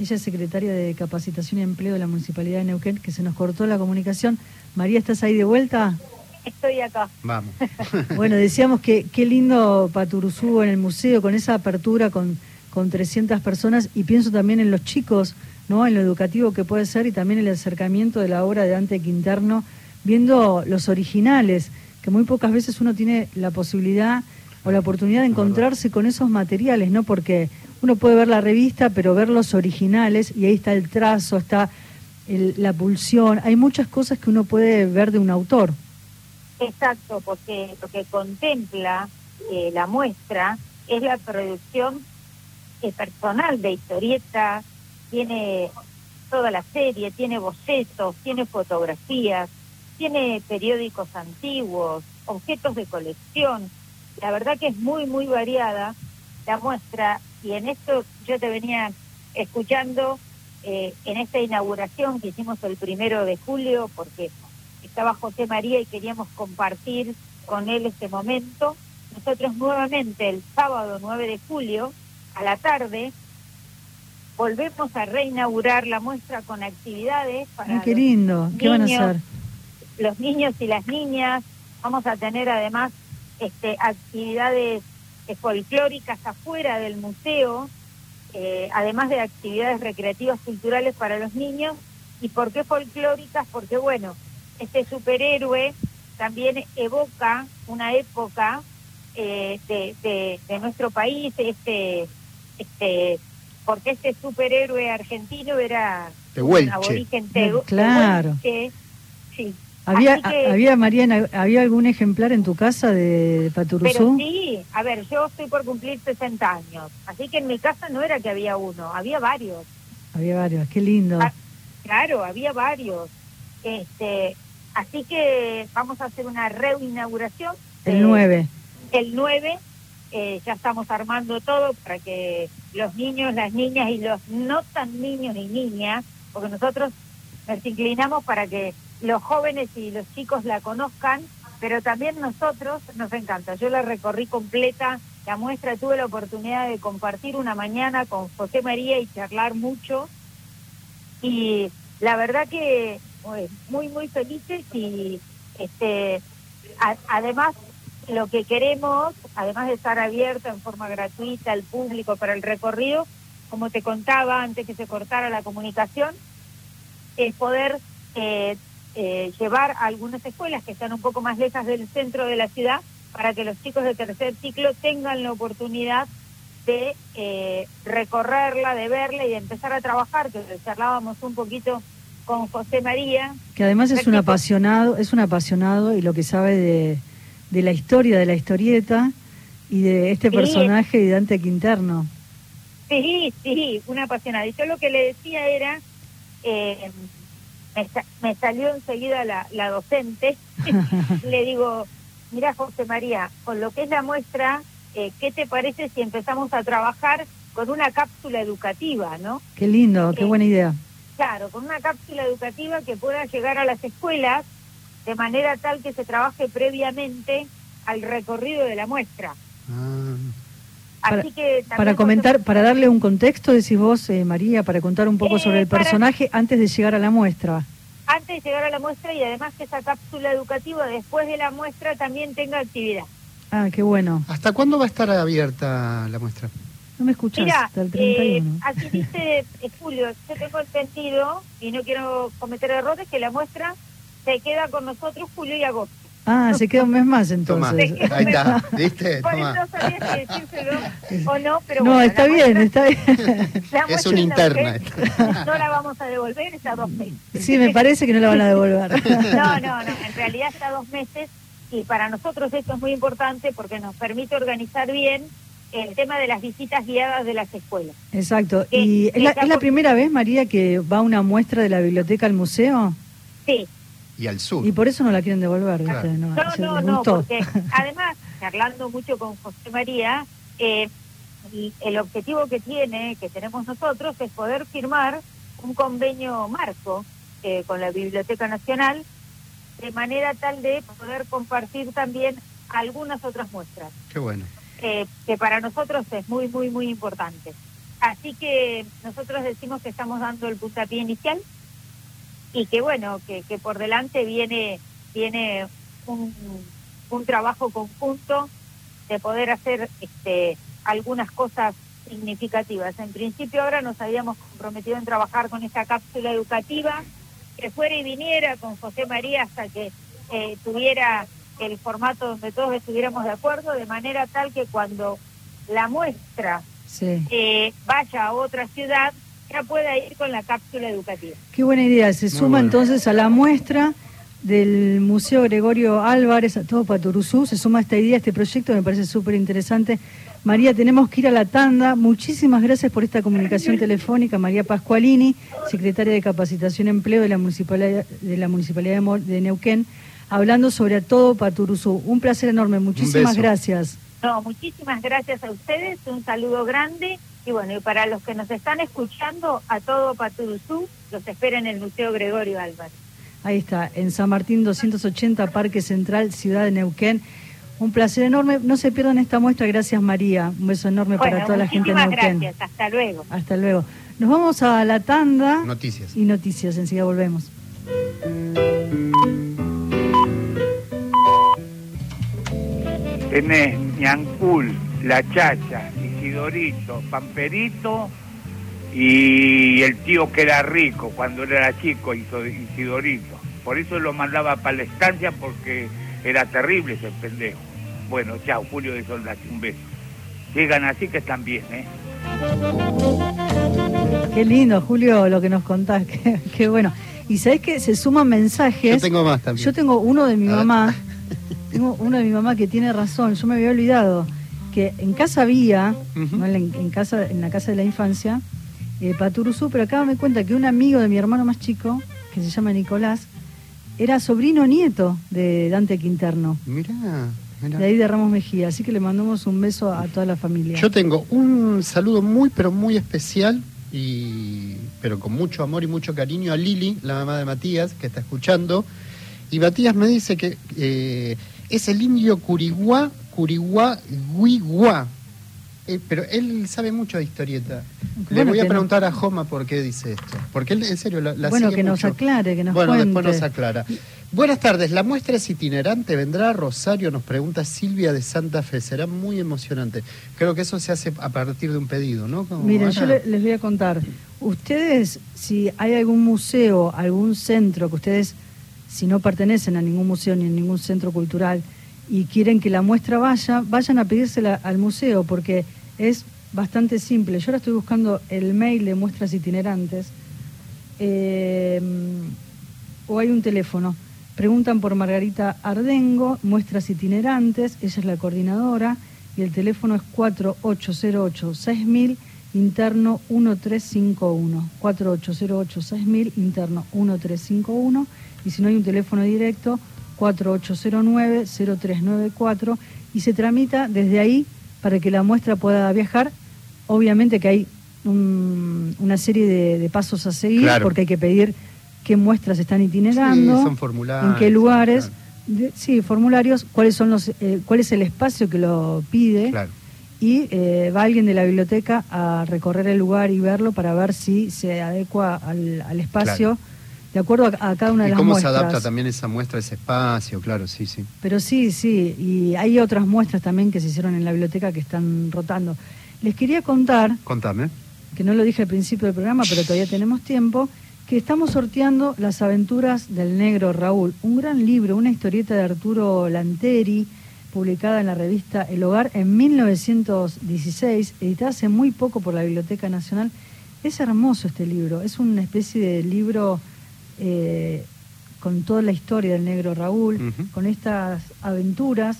[0.00, 3.34] ella es secretaria de Capacitación y Empleo de la Municipalidad de Neuquén, que se nos
[3.34, 4.38] cortó la comunicación.
[4.74, 5.98] María, ¿estás ahí de vuelta?
[6.46, 7.10] Estoy acá.
[7.22, 7.54] Vamos.
[8.16, 12.38] Bueno, decíamos que qué lindo Paturuzú en el museo, con esa apertura con,
[12.72, 15.34] con 300 personas, y pienso también en los chicos,
[15.68, 15.86] ¿no?
[15.86, 18.98] en lo educativo que puede ser, y también el acercamiento de la obra de Dante
[19.00, 19.62] Quinterno,
[20.04, 24.22] viendo los originales, que muy pocas veces uno tiene la posibilidad
[24.64, 27.02] o la oportunidad de encontrarse con esos materiales, ¿no?
[27.02, 27.48] Porque
[27.82, 31.68] uno puede ver la revista, pero ver los originales, y ahí está el trazo, está
[32.28, 35.72] el- la pulsión, hay muchas cosas que uno puede ver de un autor.
[36.60, 39.08] Exacto, porque lo que contempla
[39.50, 40.56] eh, la muestra
[40.86, 41.98] es la producción
[42.90, 44.64] personal de historieta,
[45.10, 45.70] tiene
[46.30, 49.48] toda la serie, tiene bocetos, tiene fotografías,
[49.98, 53.70] tiene periódicos antiguos, objetos de colección.
[54.20, 55.94] La verdad que es muy, muy variada
[56.46, 58.90] la muestra y en esto yo te venía
[59.34, 60.18] escuchando
[60.64, 64.30] eh, en esta inauguración que hicimos el primero de julio, porque
[64.82, 67.14] estaba José María y queríamos compartir
[67.46, 68.76] con él este momento.
[69.14, 71.92] Nosotros nuevamente el sábado 9 de julio
[72.34, 73.12] a la tarde
[74.36, 78.84] volvemos a reinaugurar la muestra con actividades para Ay, qué los lindo, ¿qué van a
[78.86, 79.20] niños, hacer?
[79.98, 81.44] los niños y las niñas.
[81.82, 82.92] Vamos a tener además
[83.40, 84.82] este, actividades
[85.40, 87.68] folclóricas afuera del museo,
[88.34, 91.76] eh, además de actividades recreativas culturales para los niños.
[92.20, 93.46] ¿Y por qué folclóricas?
[93.50, 94.16] Porque, bueno,
[94.58, 95.74] este superhéroe
[96.18, 98.62] también evoca una época
[99.14, 102.06] eh, de, de- de nuestro país, este,
[102.62, 103.18] este,
[103.64, 106.70] porque este superhéroe argentino era un Tehuelche.
[106.72, 108.36] aborigen tegu- Claro.
[108.42, 108.74] tehuelche,
[109.36, 109.54] sí.
[109.84, 114.16] ¿Había, que- había Mariana, ¿había algún ejemplar en tu casa de, de Pero Paturuzú?
[114.16, 118.00] sí, a ver, yo estoy por cumplir 60 años, así que en mi casa no
[118.00, 119.64] era que había uno, había varios.
[120.14, 121.18] Había varios, qué lindo.
[121.20, 121.32] Ah,
[121.82, 123.08] Claro, había varios.
[123.64, 124.36] Este,
[124.74, 127.56] así que vamos a hacer una reinauguración.
[127.84, 128.46] El eh, 9.
[128.92, 129.58] El 9,
[130.12, 135.00] eh, ya estamos armando todo para que los niños, las niñas y los no tan
[135.00, 136.92] niños y niñas, porque nosotros
[137.48, 141.22] nos inclinamos para que los jóvenes y los chicos la conozcan,
[141.60, 143.54] pero también nosotros nos encanta.
[143.54, 148.62] Yo la recorrí completa, la muestra, tuve la oportunidad de compartir una mañana con José
[148.62, 150.08] María y charlar mucho
[151.22, 151.70] y
[152.00, 153.00] la verdad que
[153.70, 155.20] muy muy felices y
[155.58, 156.20] este
[157.08, 157.54] además
[158.08, 163.06] lo que queremos además de estar abierto en forma gratuita al público para el recorrido
[163.52, 166.14] como te contaba antes que se cortara la comunicación
[167.18, 167.78] es poder
[168.14, 168.56] eh,
[168.94, 172.48] eh, llevar a algunas escuelas que están un poco más lejos del centro de la
[172.48, 172.80] ciudad
[173.12, 176.08] para que los chicos de tercer ciclo tengan la oportunidad
[176.64, 181.82] de eh, recorrerla, de verla y de empezar a trabajar, que charlábamos un poquito
[182.24, 183.34] con José María.
[183.54, 186.98] Que además es un apasionado, es un apasionado y lo que sabe de,
[187.50, 189.10] de la historia, de la historieta
[189.72, 190.36] y de este Sí.
[190.36, 192.06] personaje de Dante Quinterno.
[192.88, 194.46] Sí, sí, una apasionada.
[194.46, 195.80] Y yo lo que le decía era,
[196.42, 196.92] eh,
[198.20, 200.36] me salió enseguida la, la docente,
[201.26, 201.86] le digo,
[202.30, 204.62] mira José María, con lo que es la muestra,
[204.94, 209.40] eh, ¿qué te parece si empezamos a trabajar con una cápsula educativa, no?
[209.54, 210.74] Qué lindo, qué Eh, buena idea.
[211.16, 214.44] Claro, con una cápsula educativa que pueda llegar a las escuelas
[215.06, 217.46] de manera tal que se trabaje previamente
[217.86, 219.34] al recorrido de la muestra.
[219.74, 220.14] Ah,
[221.04, 221.32] Así
[221.68, 225.36] Para- que comentar, para darle un contexto, decís vos, eh, María, para contar un poco
[225.36, 227.64] Eh, sobre el para- personaje antes de llegar a la muestra.
[228.06, 231.50] antes de llegar a la muestra y además que esa cápsula educativa después de la
[231.50, 233.04] muestra también tenga actividad.
[233.50, 234.22] Ah, qué bueno.
[234.28, 236.48] ¿Hasta cuándo va a estar abierta la muestra?
[236.98, 238.58] No me escuchás, Mira, hasta el eh, 31.
[238.64, 243.74] aquí dice eh, Julio, yo tengo entendido y no quiero cometer errores que la muestra
[244.24, 245.94] se queda con nosotros julio y agosto.
[246.26, 248.10] Ah, se queda un mes más Toma, entonces.
[248.12, 249.20] ahí está, ¿viste?
[249.22, 249.54] Por eso Toma.
[249.54, 250.80] no sabía si decírselo
[251.26, 253.50] o no, pero no, bueno, está bien, muestra- está bien.
[253.88, 254.76] Es una interna
[255.46, 257.14] No la vamos a devolver, está dos meses.
[257.40, 259.02] Sí, me parece que no la van a devolver.
[259.34, 261.28] No, no, no, en realidad está dos meses
[261.70, 265.22] y para nosotros esto es muy importante porque nos permite organizar bien
[265.72, 267.96] el tema de las visitas guiadas de las escuelas.
[268.12, 268.66] Exacto.
[268.70, 272.26] Que- ¿Y es la, es primera vez, María, que va una muestra de la biblioteca
[272.26, 272.94] al museo?
[273.46, 273.66] Sí,
[274.18, 274.66] Y al sur.
[274.66, 276.02] Y por eso no la quieren devolver, Claro.
[276.08, 276.18] ¿viste?
[276.18, 280.26] No, no, no, porque además, charlando mucho con José María,
[280.58, 280.88] eh,
[281.52, 285.20] y el objetivo que tiene, que tenemos nosotros, es poder firmar
[285.62, 287.04] un convenio marco
[287.42, 289.02] eh, con la Biblioteca Nacional,
[289.80, 292.36] de manera tal de poder compartir también
[292.68, 293.90] algunas otras muestras.
[294.12, 294.44] Qué bueno.
[294.78, 297.52] eh, que para nosotros es muy, muy, muy importante.
[298.00, 301.38] Así que nosotros decimos que estamos dando el puntapié inicial
[302.52, 304.78] y que bueno, que, que por delante viene,
[305.14, 305.66] viene
[306.06, 306.34] un,
[307.10, 308.48] un trabajo conjunto
[309.08, 311.74] de poder hacer este, algunas cosas
[312.08, 312.98] significativas.
[312.98, 317.02] En principio ahora nos habíamos comprometido en trabajar con esta cápsula educativa,
[317.56, 319.92] que fuera y viniera con José María hasta que
[320.32, 321.26] eh, tuviera
[321.58, 325.18] el formato donde todos estuviéramos de acuerdo, de manera tal que cuando
[325.68, 327.26] la muestra Sí.
[327.30, 329.14] eh, vaya a otra ciudad,
[329.52, 331.34] ya pueda ir con la cápsula educativa.
[331.52, 332.12] Qué buena idea.
[332.12, 332.64] Se Muy suma bueno.
[332.66, 333.92] entonces a la muestra
[334.42, 339.04] del Museo Gregorio Álvarez, a todo Paturuzú, se suma esta idea, este proyecto, me parece
[339.06, 339.98] súper interesante.
[340.44, 341.94] María, tenemos que ir a la tanda.
[341.94, 344.38] Muchísimas gracias por esta comunicación telefónica.
[344.38, 345.36] María Pascualini,
[345.70, 349.86] secretaria de Capacitación y Empleo de la Municipalidad de, la Municipalidad de, Mo- de Neuquén,
[350.28, 352.02] hablando sobre todo Paturuzú.
[352.06, 352.80] Un placer enorme.
[352.80, 353.42] Muchísimas beso.
[353.42, 353.98] gracias.
[354.20, 358.50] No, muchísimas gracias a ustedes, un saludo grande y bueno, y para los que nos
[358.50, 362.92] están escuchando, a todo Paturuzú, los espera en el Museo Gregorio Álvarez.
[363.44, 367.20] Ahí está, en San Martín 280, Parque Central, Ciudad de Neuquén.
[367.80, 368.60] Un placer enorme.
[368.62, 369.66] No se pierdan esta muestra.
[369.66, 370.52] Gracias, María.
[370.60, 372.38] Un beso enorme para toda la gente de muchísimas Neuquén.
[372.40, 373.24] gracias, hasta luego.
[373.30, 373.84] Hasta luego.
[374.20, 376.16] Nos vamos a la tanda Noticias.
[376.16, 376.76] y noticias.
[376.76, 377.50] Enseguida volvemos.
[383.30, 384.74] Tenés Ñancul,
[385.04, 385.90] La Chacha,
[386.22, 388.08] Isidorito, Pamperito
[388.94, 393.36] y el tío que era rico cuando él era chico, Isidorito.
[393.64, 395.88] Por eso lo mandaba para la estancia porque
[396.24, 397.58] era terrible ese pendejo.
[398.08, 399.78] Bueno, chao, Julio de Soldati, un beso.
[400.54, 401.84] Llegan así que están bien, ¿eh?
[404.34, 406.04] Qué lindo, Julio, lo que nos contás.
[406.06, 406.92] Qué, qué bueno.
[407.28, 408.96] Y sabés que se suman mensajes.
[408.96, 409.64] Yo tengo más también.
[409.64, 410.58] Yo tengo uno de mi A ver.
[410.66, 410.94] mamá.
[411.72, 413.34] Tengo uno de mi mamá que tiene razón.
[413.34, 414.26] Yo me había olvidado
[414.72, 415.94] que en casa había.
[416.16, 416.44] ¿no?
[416.46, 418.40] en, la- en casa, en la casa de la infancia,
[419.00, 422.00] eh, Paturuzú, pero acá me cuenta que un amigo de mi hermano más chico,
[422.34, 423.26] que se llama Nicolás,
[423.98, 426.94] era sobrino nieto de Dante Quinterno, Mirá,
[427.62, 427.78] mirá.
[427.78, 428.68] de ahí de Ramos Mejía.
[428.68, 430.78] Así que le mandamos un beso a toda la familia.
[430.78, 436.14] Yo tengo un saludo muy, pero muy especial, y pero con mucho amor y mucho
[436.14, 438.84] cariño a Lili, la mamá de Matías, que está escuchando.
[439.50, 441.36] Y Matías me dice que eh,
[441.68, 443.98] es el indio Curiguá, Curiguá,
[444.36, 445.06] Guiguá.
[445.88, 447.82] Eh, pero él sabe mucho de historieta.
[448.30, 450.38] Le voy a no- preguntar a Joma por qué dice esto.
[450.52, 453.06] Porque él, en serio, la, la bueno, sigue que nos aclare, que nos bueno, cuente.
[453.06, 453.84] después nos aclara.
[454.30, 458.80] Buenas tardes, la muestra es itinerante, vendrá a Rosario, nos pregunta Silvia de Santa Fe,
[458.80, 460.04] será muy emocionante.
[460.38, 462.44] Creo que eso se hace a partir de un pedido, ¿no?
[462.46, 464.00] Como, Miren, yo le- les voy a contar.
[464.40, 468.34] Ustedes, si hay algún museo, algún centro que ustedes,
[468.88, 471.62] si no pertenecen a ningún museo ni a ningún centro cultural
[472.08, 475.64] y quieren que la muestra vaya, vayan a pedírsela al museo porque
[475.98, 477.38] es bastante simple.
[477.38, 480.08] Yo ahora estoy buscando el mail de muestras itinerantes
[480.98, 481.80] eh,
[483.06, 483.94] o hay un teléfono.
[484.36, 488.96] Preguntan por Margarita Ardengo, muestras itinerantes, ella es la coordinadora
[489.36, 492.16] y el teléfono es 4808-6000,
[492.54, 494.68] interno 1351.
[494.80, 498.06] 4808-6000, interno 1351.
[498.44, 499.78] Y si no hay un teléfono directo,
[500.22, 502.78] 4809-0394.
[503.14, 504.46] Y se tramita desde ahí
[504.80, 506.32] para que la muestra pueda viajar.
[506.86, 507.66] Obviamente que hay
[508.04, 510.82] un- una serie de, de pasos a seguir Claro.
[510.84, 511.54] porque hay que pedir
[512.04, 515.10] qué muestras están itinerando, Sí, son formularios, en qué lugares,
[515.46, 515.60] claro.
[515.62, 519.70] de- sí, formularios, cuáles son los, eh, cuál es el espacio que lo pide Claro.
[520.20, 524.12] y eh, va alguien de la biblioteca a recorrer el lugar y verlo para ver
[524.14, 526.58] si se adecua al, al espacio
[527.12, 528.52] de acuerdo a, a cada una de ¿Y las cómo muestras.
[528.54, 530.40] se adapta también esa muestra, ese espacio?
[530.40, 531.04] Claro, sí, sí.
[531.20, 534.80] Pero sí, sí, y hay otras muestras también que se hicieron en la biblioteca que
[534.80, 535.76] están rotando.
[536.22, 537.68] Les quería contar Contame.
[538.16, 540.68] que no lo dije al principio del programa, pero todavía tenemos tiempo,
[541.08, 546.28] que estamos sorteando Las aventuras del negro Raúl, un gran libro, una historieta de Arturo
[546.30, 547.06] Lanteri,
[547.52, 552.88] publicada en la revista El Hogar en 1916, editada hace muy poco por la Biblioteca
[552.88, 553.30] Nacional.
[553.84, 556.60] Es hermoso este libro, es una especie de libro
[557.24, 557.84] eh,
[558.40, 562.18] con toda la historia del negro Raúl, con estas aventuras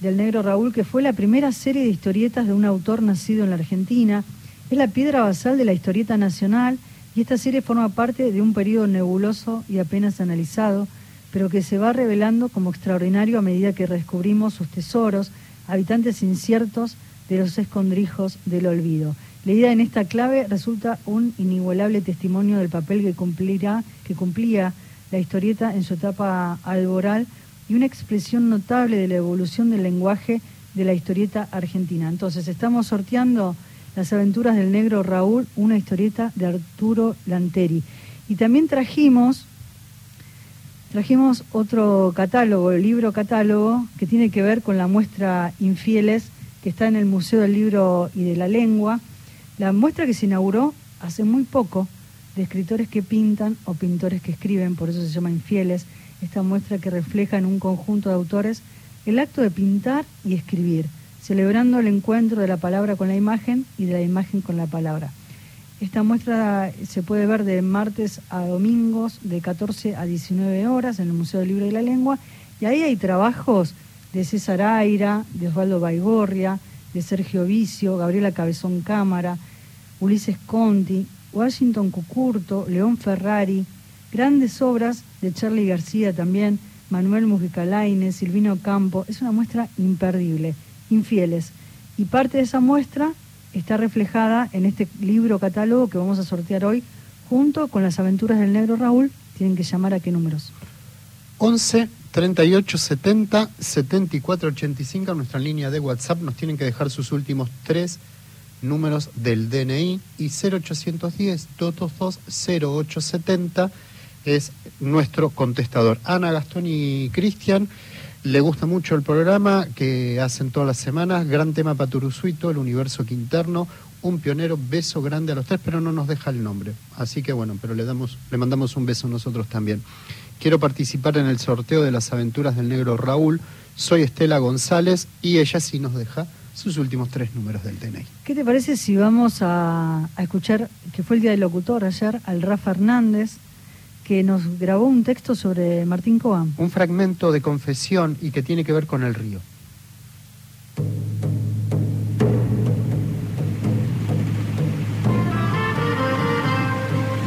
[0.00, 3.50] del negro Raúl, que fue la primera serie de historietas de un autor nacido en
[3.50, 4.24] la Argentina.
[4.70, 6.78] Es la piedra basal de la historieta nacional
[7.14, 10.88] y esta serie forma parte de un periodo nebuloso y apenas analizado,
[11.32, 15.30] pero que se va revelando como extraordinario a medida que descubrimos sus tesoros,
[15.68, 16.96] habitantes inciertos
[17.28, 19.14] de los escondrijos del olvido.
[19.44, 24.72] Leída en esta clave resulta un inigualable testimonio del papel que cumplirá, que cumplía
[25.12, 27.26] la historieta en su etapa alboral
[27.68, 30.40] y una expresión notable de la evolución del lenguaje
[30.72, 32.08] de la historieta argentina.
[32.08, 33.54] Entonces, estamos sorteando
[33.96, 37.84] Las aventuras del negro Raúl, una historieta de Arturo Lanteri.
[38.28, 39.46] Y también trajimos
[40.90, 46.28] trajimos otro catálogo, el libro catálogo, que tiene que ver con la muestra Infieles,
[46.62, 49.00] que está en el Museo del Libro y de la Lengua.
[49.58, 51.86] La muestra que se inauguró hace muy poco
[52.34, 55.86] de escritores que pintan o pintores que escriben, por eso se llama Infieles,
[56.22, 58.62] esta muestra que refleja en un conjunto de autores
[59.06, 60.86] el acto de pintar y escribir,
[61.22, 64.66] celebrando el encuentro de la palabra con la imagen y de la imagen con la
[64.66, 65.12] palabra.
[65.80, 71.08] Esta muestra se puede ver de martes a domingos de 14 a 19 horas en
[71.08, 72.18] el Museo del Libro y la Lengua.
[72.60, 73.74] Y ahí hay trabajos
[74.12, 76.58] de César Aira, de Osvaldo Baigorria,
[76.94, 79.36] de Sergio Vicio, Gabriela Cabezón Cámara,
[80.00, 83.66] Ulises Conti, Washington Cucurto, León Ferrari,
[84.12, 86.58] grandes obras de Charlie García también,
[86.90, 87.64] Manuel Mujica
[88.12, 89.04] Silvino Campo.
[89.08, 90.54] Es una muestra imperdible,
[90.88, 91.50] infieles.
[91.98, 93.12] Y parte de esa muestra
[93.52, 96.82] está reflejada en este libro catálogo que vamos a sortear hoy,
[97.28, 99.10] junto con las aventuras del negro Raúl.
[99.36, 100.52] Tienen que llamar a qué números.
[101.38, 106.22] 11 38 70 74 85 nuestra línea de WhatsApp.
[106.22, 107.98] Nos tienen que dejar sus últimos tres
[108.62, 112.20] números del DNI y 0810 222
[112.62, 113.72] 0870
[114.24, 115.98] es nuestro contestador.
[116.04, 117.68] Ana, Gastón y Cristian,
[118.22, 121.26] le gusta mucho el programa que hacen todas las semanas.
[121.26, 123.66] Gran tema Paturusuito, el universo quinterno.
[124.02, 126.74] Un pionero, beso grande a los tres, pero no nos deja el nombre.
[126.96, 129.82] Así que bueno, pero le, damos, le mandamos un beso nosotros también.
[130.40, 133.40] Quiero participar en el sorteo de las aventuras del negro Raúl.
[133.76, 138.06] Soy Estela González y ella sí nos deja sus últimos tres números del DNI.
[138.24, 142.20] ¿Qué te parece si vamos a, a escuchar, que fue el día del locutor ayer,
[142.24, 143.32] al Rafa Hernández,
[144.04, 146.54] que nos grabó un texto sobre Martín Coan?
[146.58, 149.40] Un fragmento de confesión y que tiene que ver con el río.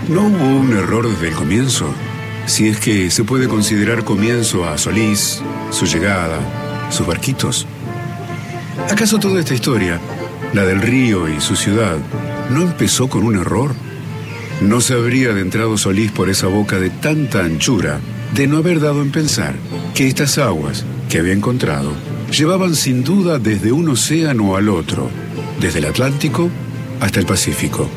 [0.10, 1.94] ¿No hubo un error desde el comienzo?
[2.48, 6.40] Si es que se puede considerar comienzo a Solís, su llegada,
[6.90, 7.68] sus barquitos.
[8.90, 10.00] ¿Acaso toda esta historia,
[10.54, 11.98] la del río y su ciudad,
[12.50, 13.76] no empezó con un error?
[14.62, 18.00] No se habría adentrado Solís por esa boca de tanta anchura
[18.34, 19.54] de no haber dado en pensar
[19.94, 21.92] que estas aguas que había encontrado
[22.32, 25.10] llevaban sin duda desde un océano al otro,
[25.60, 26.50] desde el Atlántico
[27.02, 27.90] hasta el Pacífico.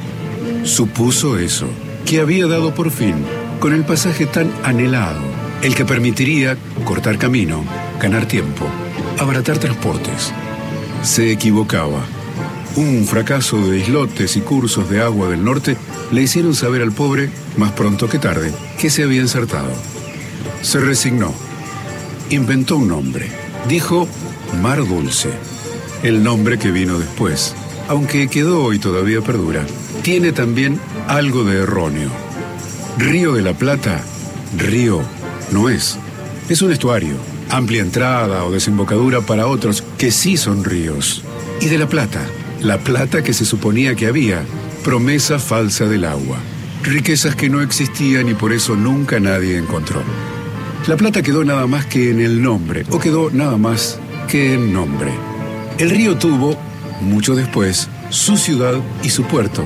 [0.64, 1.68] Supuso eso,
[2.04, 3.14] que había dado por fin
[3.61, 5.20] con el pasaje tan anhelado,
[5.62, 7.62] el que permitiría cortar camino,
[8.01, 8.66] ganar tiempo,
[9.18, 10.33] abaratar transportes.
[11.03, 12.05] Se equivocaba.
[12.77, 15.77] Un fracaso de islotes y cursos de agua del norte
[16.11, 19.70] le hicieron saber al pobre, más pronto que tarde, que se había ensartado.
[20.62, 21.35] Se resignó.
[22.31, 23.29] Inventó un nombre.
[23.68, 24.09] Dijo
[24.62, 25.31] Mar Dulce.
[26.03, 27.55] El nombre que vino después,
[27.88, 29.66] aunque quedó y todavía perdura,
[30.03, 32.30] tiene también algo de erróneo.
[33.00, 34.04] Río de la Plata,
[34.58, 35.00] río
[35.52, 35.98] no es.
[36.50, 37.14] Es un estuario,
[37.48, 41.24] amplia entrada o desembocadura para otros que sí son ríos.
[41.62, 42.20] Y de la Plata,
[42.60, 44.42] la plata que se suponía que había,
[44.84, 46.36] promesa falsa del agua.
[46.82, 50.02] Riquezas que no existían y por eso nunca nadie encontró.
[50.86, 54.74] La plata quedó nada más que en el nombre, o quedó nada más que en
[54.74, 55.10] nombre.
[55.78, 56.54] El río tuvo,
[57.00, 59.64] mucho después, su ciudad y su puerto,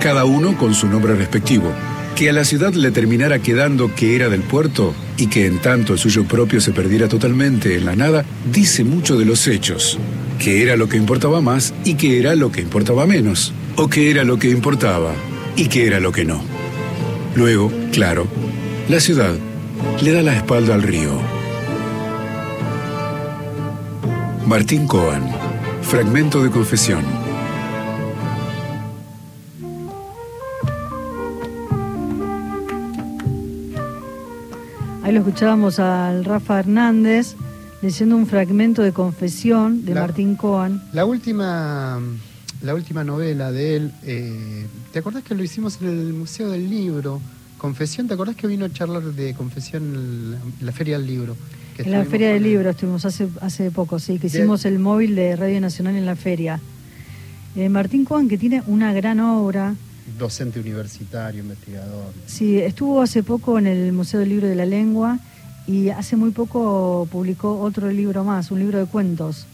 [0.00, 1.72] cada uno con su nombre respectivo.
[2.16, 5.92] Que a la ciudad le terminara quedando que era del puerto y que en tanto
[5.92, 9.98] el suyo propio se perdiera totalmente en la nada, dice mucho de los hechos,
[10.38, 14.10] que era lo que importaba más y que era lo que importaba menos, o que
[14.10, 15.14] era lo que importaba
[15.56, 16.42] y que era lo que no.
[17.34, 18.26] Luego, claro,
[18.88, 19.34] la ciudad
[20.02, 21.18] le da la espalda al río.
[24.46, 25.24] Martín Coan,
[25.82, 27.21] fragmento de confesión.
[35.12, 37.34] Ahí lo escuchábamos al Rafa Hernández
[37.82, 40.82] leyendo un fragmento de confesión de La- Martín Coan.
[40.94, 42.00] La última,
[42.62, 46.70] la última novela de él, eh, ¿te acordás que lo hicimos en el Museo del
[46.70, 47.20] Libro?
[47.58, 51.36] Confesión, ¿te acordás que vino a charlar de confesión en la, Feria del Libro?
[51.76, 52.44] Que En la Feria del?
[52.44, 56.16] Libro estuvimos hace, hace poco, sí, que hicimos el móvil de Radio Nacional en la
[56.16, 56.58] feria.
[57.54, 59.74] Eh, Martín Coan, que tiene una gran obra,
[60.22, 62.12] Docente universitario, investigador.
[62.26, 65.18] sí, estuvo hace poco en el Museo del Libro de la Lengua
[65.66, 69.46] y hace muy poco publicó otro libro más, un libro de cuentos.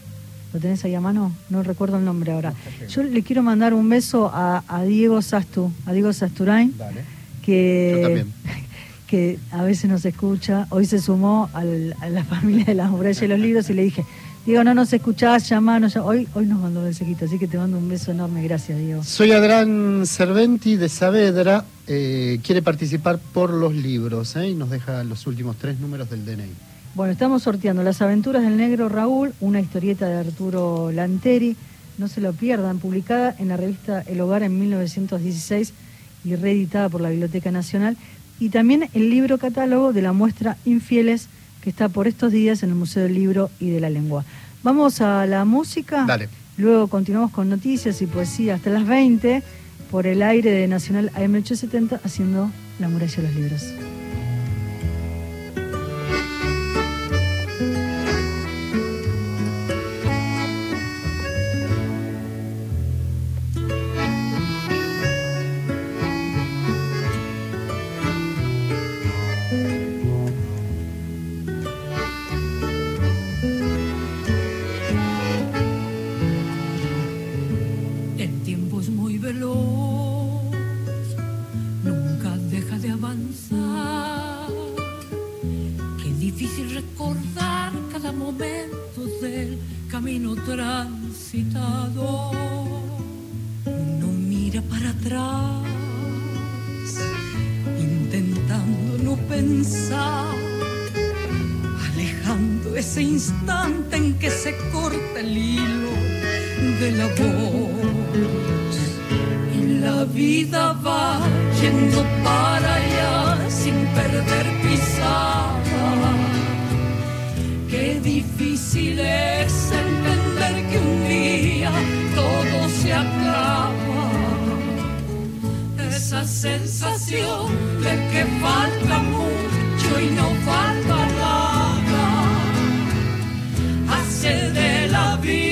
[0.53, 1.31] ¿Lo tenés ahí a mano?
[1.49, 2.53] No recuerdo el nombre ahora.
[2.87, 7.01] Yo le quiero mandar un beso a, a Diego Sastu, a Diego Sasturain, Dale.
[7.43, 8.27] que, Yo también.
[9.07, 10.67] que a veces nos escucha.
[10.69, 13.83] Hoy se sumó al- a la familia de las murallas y los libros y le
[13.83, 14.03] dije,
[14.49, 15.93] Diego, no nos escuchás, llamanos.
[15.93, 16.03] ya-".
[16.03, 18.41] Hoy, hoy nos mandó un mensajito, así que te mando un beso enorme.
[18.43, 19.03] Gracias, Diego.
[19.03, 21.65] Soy Adrián Cerventi de Saavedra.
[21.85, 24.49] eh, quiere participar por los libros ¿eh?
[24.49, 26.51] y nos deja los últimos tres números del DNI.
[26.95, 31.55] Bueno, estamos sorteando Las aventuras del negro Raúl, una historieta de Arturo Lanteri.
[31.99, 35.73] No se lo pierdan, publicada en la revista El Hogar en 1916
[36.25, 37.97] y reeditada por la Biblioteca Nacional.
[38.39, 41.27] Y también el libro catálogo de la muestra Infieles,
[41.61, 44.25] que está por estos días en el Museo del Libro y de la Lengua.
[44.63, 46.05] Vamos a la música.
[46.05, 46.29] Dale.
[46.57, 49.41] Luego continuamos con noticias y poesía hasta las 20.
[49.89, 53.63] por el aire de Nacional AM870 haciendo La muralla de los libros.
[86.59, 89.57] Difícil recordar cada momento del
[89.89, 92.31] camino transitado.
[93.65, 95.63] No mira para atrás,
[97.79, 100.35] intentando no pensar,
[101.93, 105.91] alejando ese instante en que se corta el hilo
[106.79, 108.77] de la voz
[109.57, 111.19] y la vida va
[111.61, 115.58] yendo para allá sin perder pisada.
[118.99, 121.71] Es entender que un día
[122.15, 124.11] todo se acaba.
[125.89, 127.47] Esa sensación
[127.81, 132.05] de que falta mucho y no falta nada
[133.89, 135.48] hace de la vida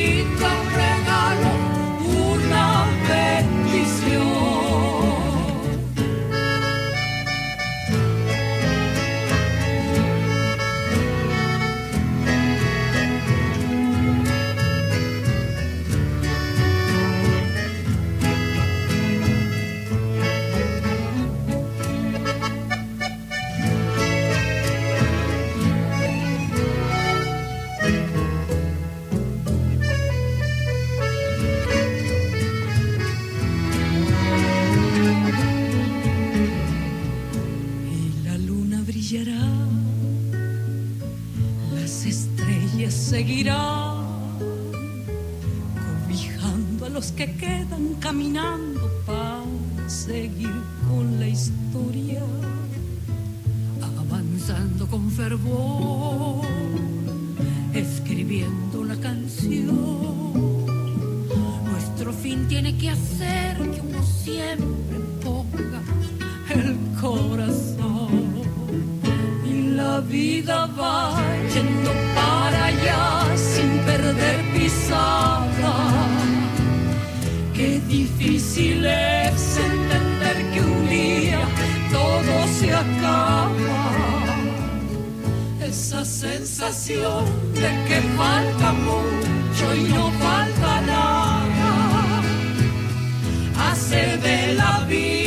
[42.92, 44.06] seguirán,
[46.06, 49.44] cobijando a los que quedan caminando para
[49.88, 50.52] seguir
[50.88, 52.22] con la historia,
[54.00, 56.46] avanzando con fervor,
[57.74, 60.34] escribiendo la canción.
[61.66, 65.82] Nuestro fin tiene que hacer que uno siempre ponga
[66.50, 68.08] el corazón
[69.46, 71.18] y la vida va
[77.58, 81.40] Qué difícil es entender que un día
[81.92, 83.50] todo se acaba.
[85.66, 92.22] Esa sensación de que falta mucho y no falta nada
[93.72, 95.27] hace de la vida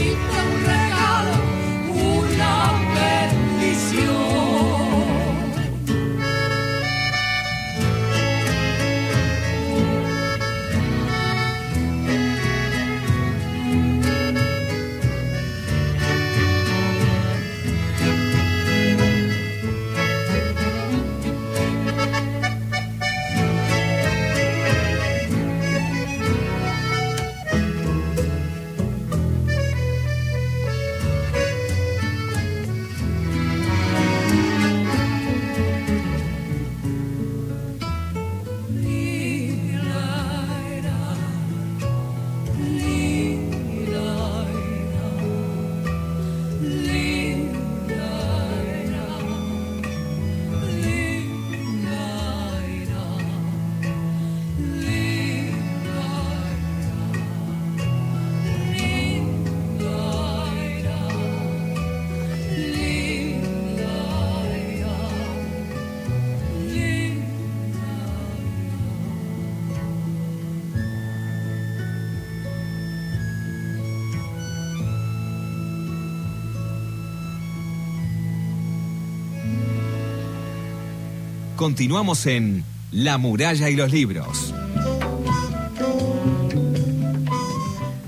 [81.60, 84.54] Continuamos en La muralla y los libros.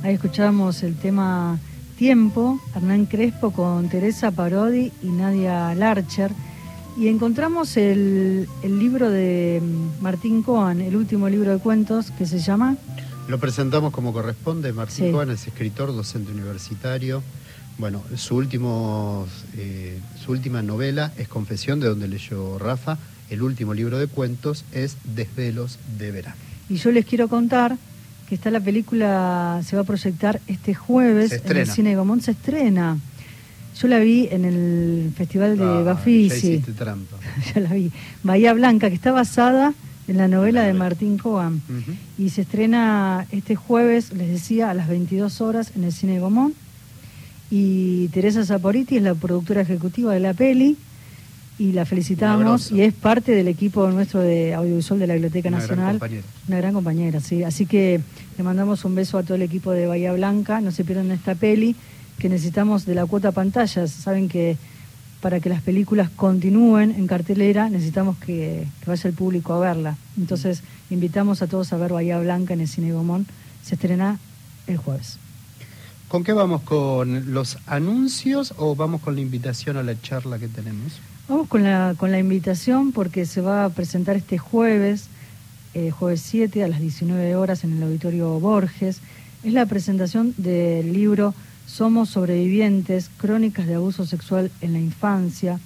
[0.02, 1.58] Ahí escuchamos el tema
[1.98, 6.30] Tiempo, Hernán Crespo con Teresa Parodi y Nadia Larcher.
[6.96, 12.24] Y encontramos el, el libro de mm, Martín Coan, el último libro de cuentos que
[12.24, 12.78] se llama
[13.28, 14.72] Lo presentamos como corresponde.
[14.72, 15.12] Martín Sí.
[15.12, 17.22] Cohen es escritor, docente universitario.
[17.76, 19.26] Bueno, su, último,
[19.58, 22.96] eh, su última novela es Confesión, de donde leyó Rafa.
[23.32, 26.36] El último libro de cuentos es Desvelos de Verano.
[26.68, 27.78] Y yo les quiero contar
[28.28, 31.66] que está la película, se va a proyectar este jueves en el.
[31.66, 32.98] Cine Gomón, se estrena.
[33.80, 37.16] Yo la vi en el Festival de Ah, ya Bafisi, trampa.
[37.54, 37.90] ya la vi.
[38.22, 39.72] Bahía Blanca, que está basada
[40.08, 41.62] en la novela de Martín Coan.
[42.18, 46.52] Y se estrena este jueves, les decía, a las 22 horas en el Cine Gomón.
[47.50, 50.76] Y Teresa Zaporiti es la productora ejecutiva de la peli.
[51.62, 55.58] Y la felicitamos y es parte del equipo nuestro de audiovisual de la Biblioteca Una
[55.58, 55.92] gran Nacional.
[55.94, 56.22] compañera.
[56.48, 57.44] Una gran compañera, sí.
[57.44, 58.00] Así que
[58.36, 60.60] le mandamos un beso a todo el equipo de Bahía Blanca.
[60.60, 61.76] No se pierdan esta peli,
[62.18, 63.92] que necesitamos de la cuota pantallas.
[63.92, 64.56] Saben que
[65.20, 69.96] para que las películas continúen en cartelera necesitamos que, que vaya el público a verla.
[70.18, 73.24] Entonces invitamos a todos a ver Bahía Blanca en el Cine Gomón.
[73.62, 74.18] Se estrena
[74.66, 75.18] el jueves.
[76.08, 76.62] ¿Con qué vamos?
[76.62, 80.94] ¿Con los anuncios o vamos con la invitación a la charla que tenemos?
[81.32, 85.06] Vamos con la, con la invitación porque se va a presentar este jueves,
[85.72, 89.00] eh, jueves 7 a las 19 horas en el Auditorio Borges.
[89.42, 91.32] Es la presentación del libro
[91.66, 95.58] Somos sobrevivientes, crónicas de abuso sexual en la infancia.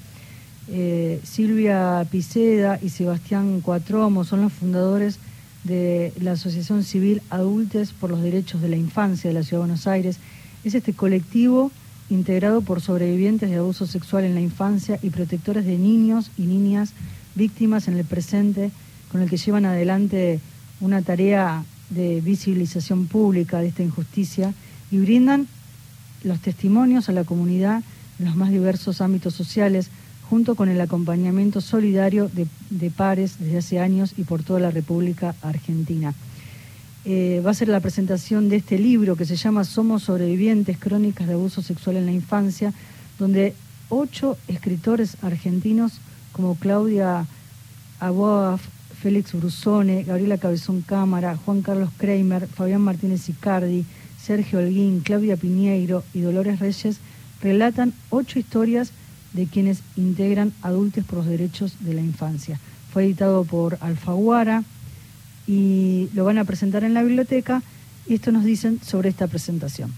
[0.69, 5.19] Eh, Silvia Piceda y Sebastián Cuatromo son los fundadores
[5.65, 9.67] de la Asociación Civil Adultes por los Derechos de la Infancia de la Ciudad de
[9.67, 10.19] Buenos Aires.
[10.63, 11.73] Es este colectivo
[12.11, 16.93] integrado por sobrevivientes de abuso sexual en la infancia y protectores de niños y niñas
[17.35, 18.71] víctimas en el presente,
[19.11, 20.41] con el que llevan adelante
[20.81, 24.55] una tarea de visibilización pública de esta injusticia
[24.91, 25.47] y brindan
[26.25, 27.83] los testimonios a la comunidad
[28.19, 29.91] en los más diversos ámbitos sociales,
[30.29, 34.71] junto con el acompañamiento solidario de, de pares desde hace años y por toda la
[34.71, 36.15] República Argentina.
[37.09, 41.29] Eh, va a ser la presentación de este libro que se llama Somos sobrevivientes, crónicas
[41.29, 42.73] de abuso sexual en la infancia,
[43.17, 43.55] donde
[43.91, 46.01] ocho escritores argentinos
[46.33, 47.25] como Claudia
[48.01, 48.61] Aboaf,
[49.01, 53.85] Félix Brusone, Gabriela Cabezón Cámara, Juan Carlos Kramer, Fabián Martínez Icardi,
[54.21, 56.99] Sergio Holguín, Claudia Piñeiro y Dolores Reyes
[57.41, 58.91] relatan ocho historias
[59.33, 62.59] de quienes integran Adultos por los Derechos de la Infancia.
[62.93, 64.65] Fue editado por Alfaguara
[65.47, 67.63] y lo van a presentar en la biblioteca
[68.15, 69.93] esto nos dicen sobre esta presentación.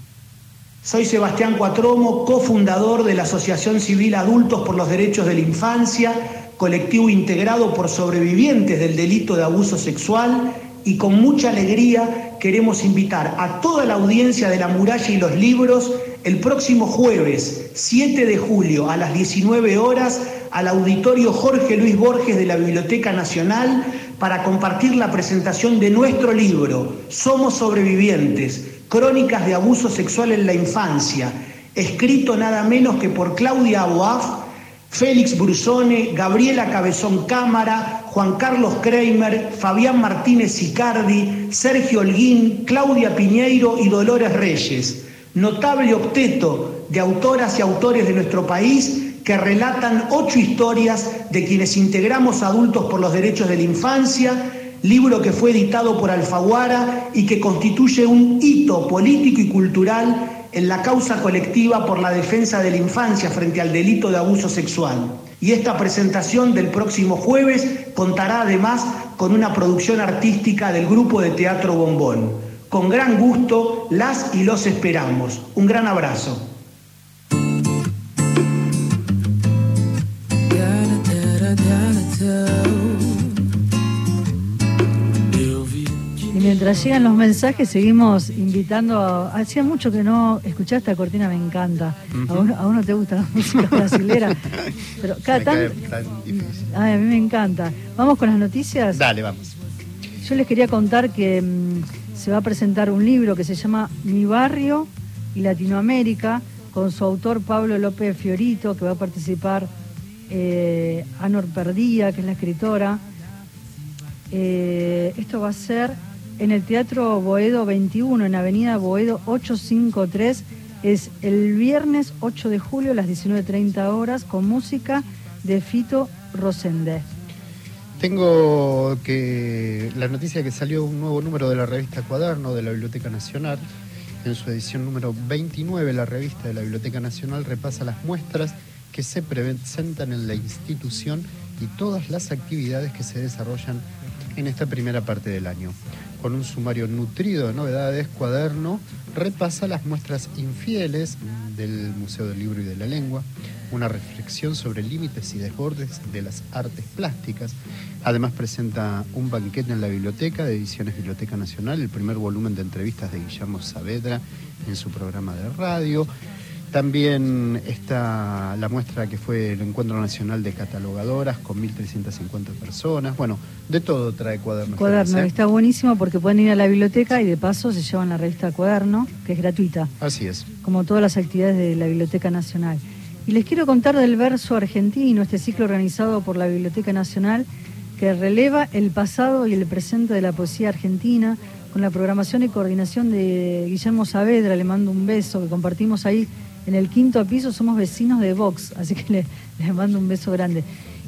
[0.82, 6.14] Soy Sebastián Cuatromo, cofundador de la Asociación Civil Adultos por los Derechos de la Infancia,
[6.56, 13.34] colectivo integrado por sobrevivientes del delito de abuso sexual y con mucha alegría queremos invitar
[13.38, 15.92] a toda la audiencia de La Muralla y los Libros
[16.24, 22.36] el próximo jueves 7 de julio a las 19 horas al auditorio Jorge Luis Borges
[22.36, 23.84] de la Biblioteca Nacional
[24.18, 30.54] para compartir la presentación de nuestro libro Somos sobrevivientes, crónicas de abuso sexual en la
[30.54, 31.32] infancia,
[31.74, 34.48] escrito nada menos que por Claudia Aboaf,
[34.90, 43.76] Félix Brusone, Gabriela Cabezón Cámara, Juan Carlos Kramer, Fabián Martínez Icardi, Sergio Holguín, Claudia Piñeiro
[43.78, 45.04] y Dolores Reyes.
[45.34, 51.76] Notable octeto de autoras y autores de nuestro país que relatan ocho historias de quienes
[51.76, 54.32] integramos adultos por los derechos de la infancia,
[54.80, 60.66] libro que fue editado por Alfaguara y que constituye un hito político y cultural en
[60.66, 65.12] la causa colectiva por la defensa de la infancia frente al delito de abuso sexual.
[65.42, 68.82] Y esta presentación del próximo jueves contará además
[69.18, 72.32] con una producción artística del grupo de teatro Bombón.
[72.70, 75.42] Con gran gusto las y los esperamos.
[75.54, 76.47] Un gran abrazo.
[86.34, 88.98] Y mientras llegan los mensajes, seguimos invitando.
[88.98, 89.36] A...
[89.36, 91.94] Hacía mucho que no escuchaba esta cortina, me encanta.
[92.28, 94.36] a, uno, a uno te gusta la música brasilera,
[95.00, 95.70] pero cada tan...
[95.88, 96.66] tan difícil.
[96.74, 97.72] Ay, a mí me encanta.
[97.96, 98.98] Vamos con las noticias.
[98.98, 99.54] Dale, vamos.
[100.28, 103.90] Yo les quería contar que mm, se va a presentar un libro que se llama
[104.02, 104.88] Mi barrio
[105.36, 106.42] y Latinoamérica,
[106.72, 109.68] con su autor Pablo López Fiorito, que va a participar
[110.30, 112.98] eh, Anor Perdía, que es la escritora.
[114.30, 115.92] Eh, esto va a ser
[116.38, 120.44] en el Teatro Boedo 21, en Avenida Boedo 853.
[120.82, 125.02] Es el viernes 8 de julio a las 19.30 horas, con música
[125.42, 127.02] de Fito Rosende.
[128.00, 132.70] Tengo que la noticia que salió un nuevo número de la revista Cuaderno de la
[132.70, 133.58] Biblioteca Nacional.
[134.24, 138.54] En su edición número 29, la revista de la Biblioteca Nacional repasa las muestras
[138.92, 141.22] que se presentan en la institución
[141.60, 143.80] y todas las actividades que se desarrollan
[144.36, 145.72] en esta primera parte del año.
[146.22, 148.80] con un sumario nutrido de novedades, Cuaderno
[149.14, 151.16] repasa las muestras infieles
[151.56, 153.22] del Museo del Libro y de la Lengua,
[153.70, 157.52] una reflexión sobre límites y desbordes de las artes plásticas.
[158.02, 162.62] Además presenta un banquete en la biblioteca de Ediciones Biblioteca Nacional, el primer volumen de
[162.62, 164.20] entrevistas de Guillermo Saavedra
[164.66, 166.06] en su programa de radio.
[166.72, 173.16] También está la muestra que fue el Encuentro Nacional de Catalogadoras con 1.350 personas.
[173.16, 173.38] Bueno,
[173.70, 174.76] de todo trae Cuaderno.
[174.76, 175.28] Cuaderno, Feliz, ¿eh?
[175.28, 178.52] está buenísimo porque pueden ir a la biblioteca y de paso se llevan la revista
[178.52, 180.44] Cuaderno, que es gratuita, Así es.
[180.60, 182.78] como todas las actividades de la Biblioteca Nacional.
[183.26, 187.46] Y les quiero contar del verso argentino, este ciclo organizado por la Biblioteca Nacional,
[187.98, 191.38] que releva el pasado y el presente de la poesía argentina,
[191.72, 196.28] con la programación y coordinación de Guillermo Saavedra, le mando un beso, que compartimos ahí
[196.68, 199.26] en el quinto piso, somos vecinos de Vox, así que le-
[199.58, 200.62] les mando un beso grande.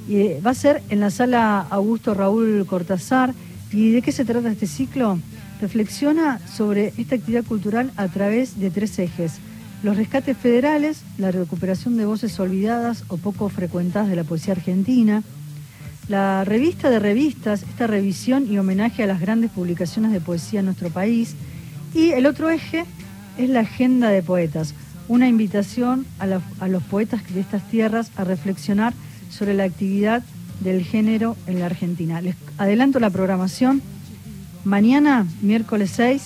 [0.08, 3.34] Y, eh, va a ser en la sala Augusto Raúl Cortázar.
[3.70, 5.18] ¿Y de qué se trata este ciclo?
[5.60, 9.34] Reflexiona sobre esta actividad cultural a través de tres ejes.
[9.82, 15.22] Los rescates federales, la recuperación de voces olvidadas o poco frecuentadas de la poesía argentina,
[16.08, 20.66] la revista de revistas, esta revisión y homenaje a las grandes publicaciones de poesía en
[20.66, 21.36] nuestro país.
[21.94, 22.84] Y el otro eje
[23.38, 24.74] es la agenda de poetas,
[25.10, 28.94] una invitación a, los poetas de estas tierras a reflexionar
[29.28, 30.22] sobre la actividad
[30.60, 32.20] del género en la Argentina.
[32.20, 33.82] Les adelanto la programación.
[34.62, 36.22] Mañana, miércoles 6,